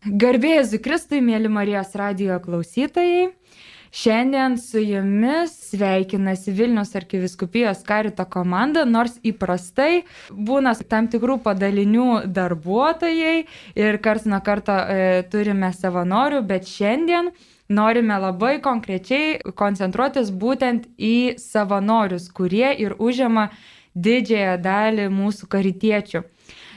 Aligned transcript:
Garbėjai 0.00 0.62
Zikristui, 0.64 1.18
mėly 1.20 1.50
Marijos 1.52 1.90
radio 1.92 2.38
klausytojai. 2.40 3.34
Šiandien 3.92 4.54
su 4.56 4.80
jumis 4.80 5.52
sveikinasi 5.66 6.54
Vilnius 6.56 6.94
arkiviskupijos 6.96 7.82
karito 7.84 8.24
komanda, 8.24 8.86
nors 8.88 9.18
įprastai 9.20 10.06
būna 10.32 10.72
tam 10.88 11.10
tikrų 11.12 11.36
padalinių 11.44 12.22
darbuotojai 12.32 13.34
ir 13.76 14.00
kars 14.00 14.24
nuo 14.24 14.40
karto 14.40 14.72
e, 14.72 15.20
turime 15.28 15.68
savanorių, 15.76 16.40
bet 16.48 16.70
šiandien 16.70 17.28
norime 17.68 18.16
labai 18.24 18.56
konkrečiai 18.64 19.52
koncentruotis 19.52 20.32
būtent 20.32 20.88
į 20.96 21.36
savanorius, 21.36 22.32
kurie 22.32 22.72
ir 22.72 22.96
užima 22.96 23.50
didžiąją 23.92 24.56
dalį 24.64 25.10
mūsų 25.12 25.50
karitiečių. 25.50 26.24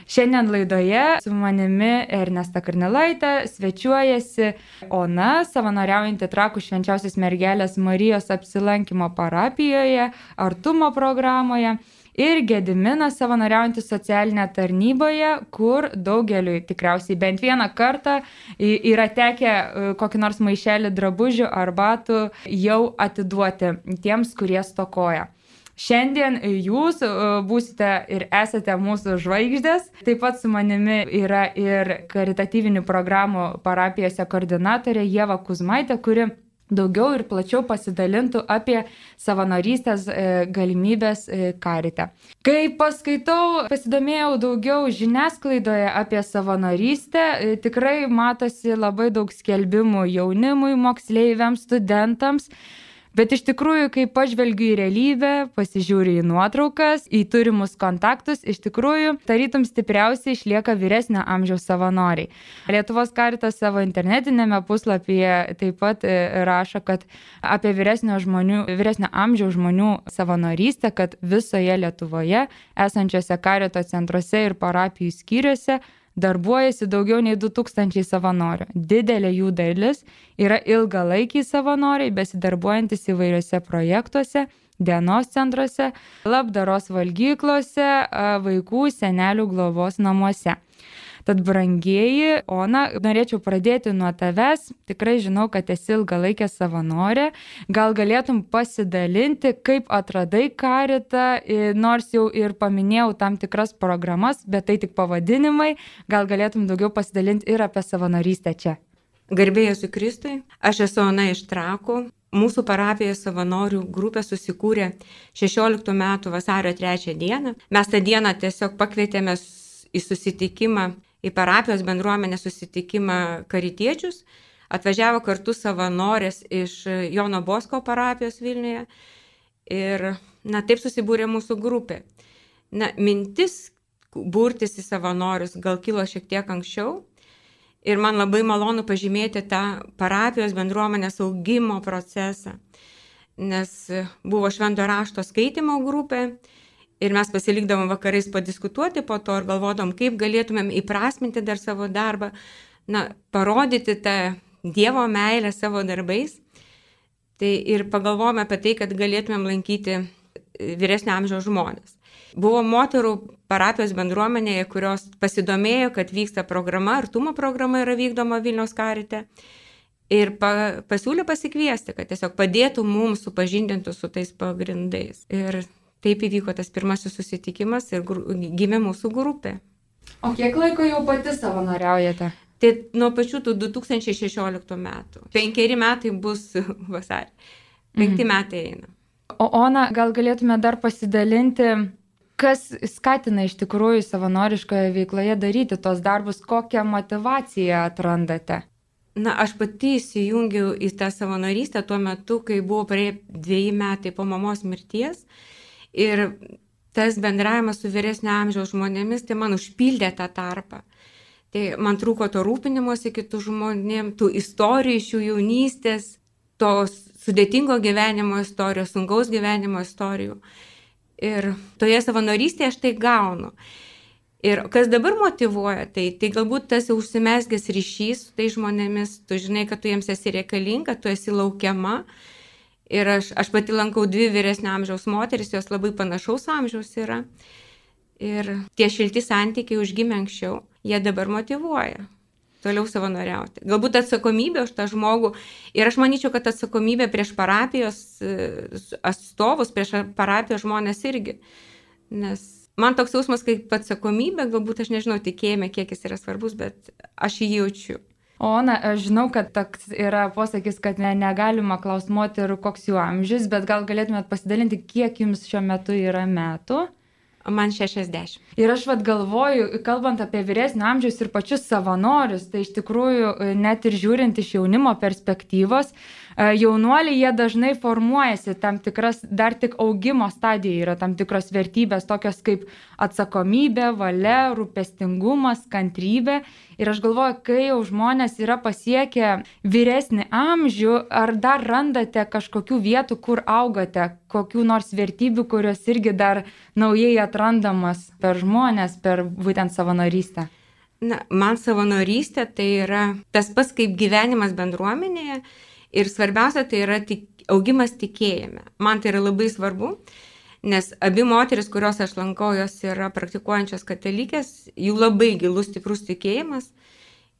Šiandien 0.06 0.50
laidoje 0.52 1.04
su 1.24 1.32
manimi 1.32 2.04
Ernesta 2.12 2.60
Karnelaitė 2.64 3.32
svečiuojasi 3.48 4.52
Ona, 4.92 5.32
savanoriaujanti 5.48 6.28
Trakų 6.28 6.60
švenčiausios 6.64 7.16
mergelės 7.20 7.78
Marijos 7.80 8.30
apsilankimo 8.34 9.08
parapijoje, 9.16 10.10
artumo 10.36 10.90
programoje 10.92 11.76
ir 12.14 12.42
Gediminas 12.46 13.18
savanoriaujantis 13.18 13.88
socialinė 13.90 14.46
tarnyboje, 14.54 15.30
kur 15.54 15.88
daugeliui 15.94 16.62
tikriausiai 16.68 17.18
bent 17.18 17.42
vieną 17.42 17.70
kartą 17.74 18.20
yra 18.58 19.08
tekę 19.08 19.50
e, 19.50 19.94
kokį 19.98 20.20
nors 20.22 20.40
maišelį 20.44 20.92
drabužių 20.94 21.48
ar 21.50 21.74
batų 21.74 22.26
jau 22.50 22.80
atiduoti 22.98 23.74
tiems, 24.04 24.34
kurie 24.38 24.62
stokoja. 24.62 25.28
Šiandien 25.74 26.38
jūs 26.62 27.02
e, 27.02 27.10
būsite 27.48 27.90
ir 28.14 28.28
esate 28.30 28.76
mūsų 28.78 29.18
žvaigždės. 29.24 29.90
Taip 30.06 30.22
pat 30.22 30.38
su 30.38 30.50
manimi 30.52 31.02
yra 31.22 31.48
ir 31.58 32.06
karitatyvinių 32.12 32.84
programų 32.86 33.48
parapijose 33.66 34.26
koordinatorė 34.30 35.02
Jeva 35.02 35.40
Kuzmaitė, 35.42 35.98
kuri 35.98 36.28
daugiau 36.74 37.10
ir 37.16 37.24
plačiau 37.28 37.62
pasidalintų 37.66 38.44
apie 38.50 38.84
savanorystės 39.20 40.06
e, 40.08 40.28
galimybės 40.54 41.26
e, 41.28 41.50
karite. 41.60 42.08
Kai 42.46 42.70
paskaitau, 42.78 43.66
pasidomėjau 43.72 44.30
daugiau 44.46 44.86
žiniasklaidoje 44.94 45.90
apie 45.90 46.22
savanorystę, 46.22 47.26
tikrai 47.66 48.06
matosi 48.06 48.78
labai 48.78 49.10
daug 49.14 49.34
skelbimų 49.34 50.06
jaunimui, 50.14 50.74
moksleiviams, 50.86 51.66
studentams. 51.66 52.48
Bet 53.14 53.30
iš 53.30 53.44
tikrųjų, 53.46 53.90
kai 53.94 54.04
pažvelgiu 54.10 54.72
į 54.72 54.78
realybę, 54.80 55.32
pasižiūriu 55.54 56.16
į 56.18 56.24
nuotraukas, 56.26 57.04
į 57.06 57.20
turimus 57.30 57.76
kontaktus, 57.78 58.42
iš 58.42 58.58
tikrųjų, 58.64 59.12
tarytum 59.28 59.62
stipriausiai 59.68 60.34
išlieka 60.34 60.74
vyresnio 60.80 61.22
amžiaus 61.22 61.62
savanoriai. 61.68 62.32
Lietuvos 62.66 63.14
karitas 63.14 63.60
savo 63.62 63.84
internetinėme 63.86 64.58
puslapyje 64.66 65.54
taip 65.62 65.78
pat 65.78 66.02
e, 66.02 66.16
rašo, 66.48 66.82
kad 66.82 67.06
apie 67.38 67.70
vyresnio, 67.78 68.18
žmonių, 68.18 68.64
vyresnio 68.82 69.12
amžiaus 69.14 69.54
žmonių 69.54 69.92
savanorystę, 70.10 70.90
kad 70.90 71.14
visoje 71.22 71.78
Lietuvoje 71.84 72.48
esančiose 72.74 73.38
karito 73.38 73.86
centruose 73.86 74.42
ir 74.48 74.58
parapijų 74.58 75.14
skyriuose 75.14 75.78
darbuojasi 76.16 76.86
daugiau 76.90 77.20
nei 77.24 77.36
2000 77.36 78.04
savanorių. 78.06 78.68
Didelė 78.74 79.32
jų 79.34 79.50
dalis 79.54 80.04
yra 80.38 80.58
ilgalaikiai 80.58 81.44
savanoriai, 81.46 82.12
besidarbuojantis 82.14 83.08
įvairiose 83.12 83.60
projektuose, 83.66 84.46
dienos 84.78 85.30
centruose, 85.34 85.92
labdaros 86.26 86.90
valgyklose, 86.90 87.90
vaikų 88.44 88.88
senelių 88.94 89.48
globos 89.50 89.98
namuose. 89.98 90.56
Tad 91.24 91.40
brangieji, 91.40 92.42
Ona, 92.52 92.82
norėčiau 93.00 93.40
pradėti 93.40 93.94
nuo 93.96 94.10
tavęs. 94.12 94.74
Tikrai 94.84 95.16
žinau, 95.24 95.46
kad 95.48 95.70
esi 95.72 95.94
ilgalaikė 95.96 96.50
savanorė. 96.52 97.30
Gal 97.72 97.96
galėtum 97.96 98.42
pasidalinti, 98.52 99.54
kaip 99.64 99.88
atradai 99.88 100.50
karitą, 100.52 101.38
nors 101.80 102.10
jau 102.12 102.26
ir 102.28 102.52
paminėjau 102.60 103.14
tam 103.16 103.38
tikras 103.40 103.72
programas, 103.72 104.42
bet 104.44 104.68
tai 104.68 104.76
tik 104.82 104.92
pavadinimai. 104.98 105.78
Gal 106.12 106.28
galėtum 106.28 106.66
daugiau 106.68 106.92
pasidalinti 106.92 107.48
ir 107.48 107.64
apie 107.64 107.80
savanorystę 107.80 108.52
čia. 108.52 108.76
Garbėjai 109.32 109.78
su 109.78 109.88
Kristui, 109.88 110.42
aš 110.60 110.84
esu 110.90 111.00
Ona 111.06 111.30
iš 111.32 111.46
Trakų. 111.48 112.02
Mūsų 112.34 112.64
parapijoje 112.66 113.14
savanorių 113.14 113.80
grupė 113.94 114.24
susikūrė 114.26 114.90
16 115.38 115.94
metų 115.94 116.32
vasario 116.34 116.74
3 116.76 117.14
dieną. 117.16 117.54
Mes 117.70 117.88
tą 117.88 118.00
dieną 118.02 118.34
tiesiog 118.42 118.74
pakvietėme 118.76 119.38
į 119.94 120.02
susitikimą 120.02 120.88
į 121.24 121.32
parapijos 121.34 121.84
bendruomenę 121.86 122.38
susitikimą 122.40 123.18
karitiečius, 123.48 124.22
atvažiavo 124.74 125.22
kartu 125.24 125.54
savanorės 125.56 126.42
iš 126.52 126.82
Jono 127.14 127.40
Bosko 127.44 127.80
parapijos 127.84 128.40
Vilniuje 128.44 128.84
ir, 129.72 130.06
na, 130.44 130.62
taip 130.66 130.82
susibūrė 130.82 131.28
mūsų 131.30 131.56
grupė. 131.60 132.02
Na, 132.74 132.90
mintis 132.98 133.70
burtis 134.14 134.78
į 134.78 134.84
savanorius 134.84 135.56
gal 135.62 135.80
kilo 135.82 136.04
šiek 136.06 136.26
tiek 136.30 136.50
anksčiau 136.50 137.02
ir 137.84 138.00
man 138.00 138.18
labai 138.18 138.42
malonu 138.46 138.84
pažymėti 138.86 139.44
tą 139.50 139.62
parapijos 140.00 140.54
bendruomenės 140.56 141.20
augimo 141.24 141.80
procesą, 141.84 142.56
nes 143.36 143.70
buvo 144.24 144.50
švento 144.50 144.86
rašto 144.88 145.24
skaitimo 145.26 145.80
grupė, 145.84 146.36
Ir 147.04 147.12
mes 147.12 147.28
pasilikdavom 147.32 147.90
vakarais 147.92 148.30
padiskutuoti 148.32 149.02
po 149.04 149.18
to 149.20 149.36
ir 149.40 149.48
galvodom, 149.48 149.92
kaip 149.96 150.16
galėtumėm 150.20 150.70
įprasminti 150.80 151.42
dar 151.44 151.60
savo 151.60 151.90
darbą, 151.92 152.30
na, 152.88 153.10
parodyti 153.34 153.98
tą 154.00 154.16
Dievo 154.64 155.04
meilę 155.12 155.50
savo 155.52 155.82
darbais. 155.84 156.38
Tai 157.36 157.50
ir 157.68 157.84
pagalvojome 157.92 158.46
apie 158.46 158.56
tai, 158.64 158.72
kad 158.78 158.94
galėtumėm 158.96 159.44
lankyti 159.44 159.98
vyresnio 160.80 161.12
amžiaus 161.12 161.44
žmonės. 161.44 161.98
Buvo 162.34 162.62
moterų 162.66 163.12
parapijos 163.50 163.92
bendruomenėje, 163.94 164.64
kurios 164.70 165.04
pasidomėjo, 165.22 165.92
kad 165.94 166.10
vyksta 166.14 166.46
programa, 166.46 166.96
artumo 167.02 167.34
programa 167.34 167.84
yra 167.84 167.94
vykdoma 167.98 168.40
Vilniaus 168.42 168.74
karite. 168.74 169.24
Ir 170.12 170.34
pa, 170.40 170.82
pasiūlė 170.88 171.24
pasikviesti, 171.26 171.94
kad 171.96 172.10
tiesiog 172.10 172.34
padėtų 172.38 172.84
mums 172.86 173.22
supažindinti 173.24 173.94
su 173.94 174.10
tais 174.12 174.32
pagrindais. 174.36 175.24
Ir 175.32 175.62
Taip 176.04 176.20
įvyko 176.26 176.52
tas 176.52 176.68
pirmasis 176.68 177.14
susitikimas 177.16 177.88
ir 177.94 178.02
gimė 178.04 178.80
mūsų 178.84 179.08
grupė. 179.14 179.54
O 180.24 180.34
kiek 180.36 180.56
laiko 180.56 180.84
jau 180.84 181.00
pati 181.06 181.32
savanoriaujate? 181.32 182.30
Tai 182.60 182.72
nuo 182.96 183.10
pačių 183.16 183.40
tų 183.46 183.54
2016 183.62 184.76
metų. 184.80 185.22
Penkeri 185.32 185.78
metai 185.80 186.12
bus 186.26 186.50
vasarį. 186.94 187.32
Penkti 187.94 188.24
mhm. 188.24 188.30
metai 188.30 188.60
eina. 188.70 188.90
O 189.40 189.48
Ona, 189.62 189.86
gal 189.96 190.12
galėtume 190.14 190.58
dar 190.60 190.76
pasidalinti, 190.82 191.70
kas 192.40 192.66
skatina 192.90 193.46
iš 193.48 193.56
tikrųjų 193.62 194.04
savanoriškoje 194.04 194.92
veikloje 194.94 195.38
daryti 195.40 195.80
tos 195.80 196.04
darbus, 196.04 196.42
kokią 196.44 196.84
motivaciją 196.84 197.86
atrandate? 197.88 198.60
Na, 199.16 199.38
aš 199.40 199.54
pati 199.56 199.94
įsijungiau 200.00 200.74
į 200.74 200.90
tą 200.98 201.08
savanorystę 201.14 201.84
tuo 201.86 201.96
metu, 202.02 202.42
kai 202.44 202.60
buvo 202.60 202.84
praėję 202.90 203.16
dviejai 203.30 203.74
metai 203.78 204.12
po 204.12 204.26
mamos 204.28 204.64
mirties. 204.66 205.22
Uh, 205.24 205.53
Ir 205.94 206.26
tas 206.94 207.18
bendravimas 207.18 207.80
su 207.82 207.90
vyresnio 207.90 208.32
amžiaus 208.34 208.74
žmonėmis, 208.74 209.26
tai 209.26 209.38
man 209.38 209.54
užpildė 209.54 210.10
tą 210.18 210.28
tarpą. 210.34 210.82
Tai 211.54 211.64
man 211.78 211.98
trūko 211.98 212.26
to 212.34 212.42
rūpinimuose 212.42 213.12
kitų 213.14 213.40
žmonėm, 213.48 214.12
tų 214.18 214.32
istorijų 214.40 214.98
iš 214.98 215.08
jų 215.14 215.20
jaunystės, 215.28 216.06
to 216.58 216.72
sudėtingo 217.24 217.78
gyvenimo 217.82 218.40
istorijos, 218.42 218.94
sunkaus 218.94 219.30
gyvenimo 219.30 219.82
istorijų. 219.86 220.38
Ir 221.22 221.52
toje 221.78 222.00
savanorystėje 222.02 222.72
aš 222.72 222.78
tai 222.82 222.94
gaunu. 222.98 223.52
Ir 224.44 224.66
kas 224.68 224.90
dabar 224.92 225.14
motivuoja, 225.16 225.86
tai, 225.88 226.10
tai 226.20 226.28
galbūt 226.34 226.66
tas 226.74 226.90
jau 226.90 226.98
užsimesgęs 227.00 227.70
ryšys 227.72 228.26
su 228.26 228.34
tai 228.36 228.50
žmonėmis, 228.52 229.22
tu 229.24 229.38
žinai, 229.40 229.64
kad 229.70 229.80
tu 229.80 229.88
jiems 229.88 230.10
esi 230.12 230.34
reikalinga, 230.34 230.98
tu 231.00 231.08
esi 231.08 231.32
laukiama, 231.32 232.02
Ir 232.92 233.08
aš, 233.08 233.30
aš 233.40 233.48
pati 233.52 233.72
lankau 233.72 234.04
dvi 234.06 234.28
vyresnio 234.32 234.74
amžiaus 234.74 235.06
moteris, 235.08 235.54
jos 235.54 235.70
labai 235.72 235.94
panašaus 235.96 236.48
amžiaus 236.52 236.90
yra. 237.00 237.22
Ir 238.20 238.50
tie 238.76 238.90
šilti 238.92 239.22
santykiai 239.24 239.80
užgimė 239.80 240.20
anksčiau, 240.20 240.60
jie 240.86 241.00
dabar 241.02 241.32
motivuoja 241.32 242.04
toliau 242.64 242.86
savanoriauti. 242.88 243.64
Galbūt 243.68 243.98
atsakomybė 244.00 244.64
už 244.64 244.72
tą 244.76 244.86
žmogų. 244.88 245.34
Ir 245.76 245.90
aš 245.90 245.98
manyčiau, 246.00 246.32
kad 246.34 246.48
atsakomybė 246.48 247.10
prieš 247.12 247.34
parapijos 247.36 247.98
e, 248.24 248.70
atstovus, 249.04 249.72
prieš 249.74 249.94
parapijos 250.16 250.64
žmonės 250.64 251.02
irgi. 251.10 251.36
Nes 252.14 252.44
man 252.80 252.96
toks 252.96 253.14
jausmas 253.16 253.44
kaip 253.46 253.72
atsakomybė, 253.74 254.48
galbūt 254.54 254.84
aš 254.84 254.94
nežinau 254.94 255.20
tikėjime, 255.22 255.68
kiek 255.74 255.92
jis 255.92 256.08
yra 256.08 256.18
svarbus, 256.20 256.56
bet 256.58 256.94
aš 257.16 257.42
jį 257.42 257.50
jaučiu. 257.58 258.00
O, 258.38 258.50
na, 258.66 258.74
aš 258.90 259.06
žinau, 259.06 259.28
kad 259.32 259.52
toks 259.54 259.92
yra 259.94 260.26
posakis, 260.34 260.80
kad 260.82 260.98
ne, 260.98 261.12
negalima 261.14 261.78
klausti 261.80 262.12
moterų, 262.16 262.58
koks 262.64 262.88
jų 262.90 262.98
amžius, 262.98 263.46
bet 263.52 263.68
gal 263.68 263.86
galėtumėt 263.86 264.26
pasidalinti, 264.30 264.80
kiek 264.82 265.20
jums 265.22 265.46
šiuo 265.46 265.62
metu 265.62 265.94
yra 265.94 266.26
metų? 266.26 266.88
Man 267.44 267.74
60. 267.76 268.38
Ir 268.56 268.70
aš 268.72 268.86
vad 268.88 269.02
galvoju, 269.04 269.66
kalbant 269.84 270.22
apie 270.24 270.40
vyresnio 270.48 270.86
amžiaus 270.88 271.18
ir 271.20 271.28
pačius 271.28 271.66
savanorius, 271.68 272.46
tai 272.48 272.62
iš 272.64 272.70
tikrųjų 272.78 273.34
e, 273.34 273.48
net 273.52 273.84
ir 273.84 273.98
žiūrint 274.00 274.40
iš 274.40 274.54
jaunimo 274.54 274.94
perspektyvos, 275.00 275.92
e, 275.92 276.23
jaunuoliai 276.36 277.18
jie 277.18 277.32
dažnai 277.32 277.74
formuojasi 277.78 278.54
tam 278.60 278.78
tikras, 278.82 279.20
dar 279.22 279.54
tik 279.54 279.76
augimo 279.78 280.30
stadijoje 280.30 280.82
yra 280.82 280.96
tam 280.98 281.14
tikros 281.14 281.52
vertybės, 281.54 282.06
tokios 282.08 282.40
kaip 282.42 282.66
atsakomybė, 282.98 283.92
valia, 283.98 284.54
rūpestingumas, 284.56 285.66
kantrybė. 285.70 286.40
Ir 286.78 286.90
aš 286.90 287.00
galvoju, 287.04 287.36
kai 287.46 287.60
jau 287.68 287.78
žmonės 287.86 288.40
yra 288.42 288.56
pasiekę 288.58 289.44
vyresnį 289.62 290.26
amžių, 290.34 290.96
ar 291.10 291.36
dar 291.38 291.62
randate 291.62 292.24
kažkokių 292.30 292.80
vietų, 292.82 293.18
kur 293.22 293.44
augate, 293.46 294.16
kokių 294.26 294.64
nors 294.66 294.90
vertybių, 294.96 295.46
kurios 295.46 295.86
irgi 295.86 296.16
dar 296.18 296.42
naujai 296.74 297.14
atrandamas 297.22 298.08
per 298.18 298.42
žmonės, 298.42 298.98
per 299.02 299.22
būtent 299.22 299.74
savanorystę? 299.74 300.48
Na, 301.04 301.20
man 301.28 301.58
savanorystė 301.60 302.46
tai 302.56 302.66
yra 302.86 303.04
tas 303.34 303.50
pats 303.54 303.74
kaip 303.76 303.94
gyvenimas 303.98 304.54
bendruomenėje 304.56 305.42
ir 305.94 306.10
svarbiausia 306.10 306.64
tai 306.68 306.82
yra 306.84 307.00
tik, 307.06 307.26
augimas 307.50 307.94
tikėjime. 308.00 308.64
Man 308.82 309.02
tai 309.02 309.12
yra 309.12 309.22
labai 309.24 309.48
svarbu, 309.52 309.94
nes 310.64 310.92
abi 311.04 311.26
moteris, 311.28 311.68
kurios 311.72 312.00
aš 312.00 312.16
lankau, 312.18 312.52
jos 312.56 312.76
yra 312.86 313.10
praktikuojančios 313.14 313.86
katalikės, 313.88 314.52
jų 314.76 314.96
labai 314.98 315.34
gilus 315.40 315.70
stiprus 315.70 316.04
tikėjimas. 316.08 316.70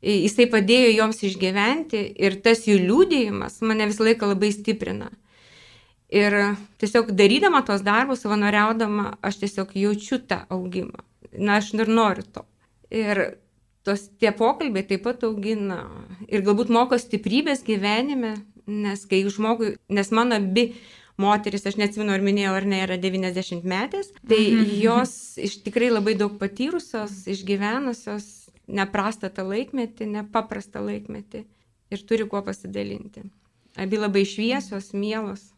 Jisai 0.05 0.45
padėjo 0.53 0.91
joms 0.99 1.23
išgyventi 1.25 2.01
ir 2.21 2.37
tas 2.45 2.67
jų 2.69 2.77
liūdėjimas 2.83 3.63
mane 3.65 3.87
visą 3.89 4.05
laiką 4.05 4.29
labai 4.35 4.51
stiprina. 4.53 5.09
Ir 6.13 6.35
tiesiog 6.79 7.15
darydama 7.17 7.63
tos 7.67 7.81
darbus, 7.83 8.21
savanoriaudama, 8.23 9.17
aš 9.25 9.41
tiesiog 9.41 9.73
jaučiu 9.81 10.21
tą 10.29 10.43
augimą. 10.53 11.01
Na, 11.33 11.57
aš 11.59 11.73
ir 11.75 11.89
noriu 11.91 12.27
to. 12.31 12.45
Ir 12.95 13.23
tos 13.85 14.09
tie 14.21 14.33
pokalbiai 14.35 14.87
taip 14.89 15.05
pat 15.07 15.25
augina. 15.29 15.85
Ir 16.29 16.45
galbūt 16.47 16.73
moko 16.73 16.99
stiprybės 17.01 17.65
gyvenime, 17.67 18.35
nes 18.67 19.05
kai 19.09 19.23
žmogui, 19.29 19.75
nes 19.93 20.11
mano 20.15 20.39
abi 20.41 20.71
moteris, 21.21 21.67
aš 21.69 21.77
neatsimenu, 21.79 22.15
ar 22.15 22.25
minėjau, 22.25 22.55
ar 22.59 22.67
ne, 22.67 22.81
yra 22.87 22.99
90 22.99 23.67
metės, 23.71 24.11
tai 24.27 24.41
mhm. 24.51 24.73
jos 24.83 25.15
iš 25.39 25.61
tikrai 25.67 25.93
labai 25.93 26.17
daug 26.19 26.39
patyrusios, 26.41 27.23
išgyvenusios, 27.31 28.31
neprastą 28.67 29.31
tą 29.31 29.45
laikmetį, 29.47 30.09
nepaprastą 30.19 30.83
laikmetį 30.85 31.45
ir 31.95 32.05
turi 32.09 32.27
kuo 32.29 32.41
pasidalinti. 32.43 33.23
Abi 33.79 33.99
labai 33.99 34.25
šviesios, 34.27 34.93
mielos. 34.95 35.54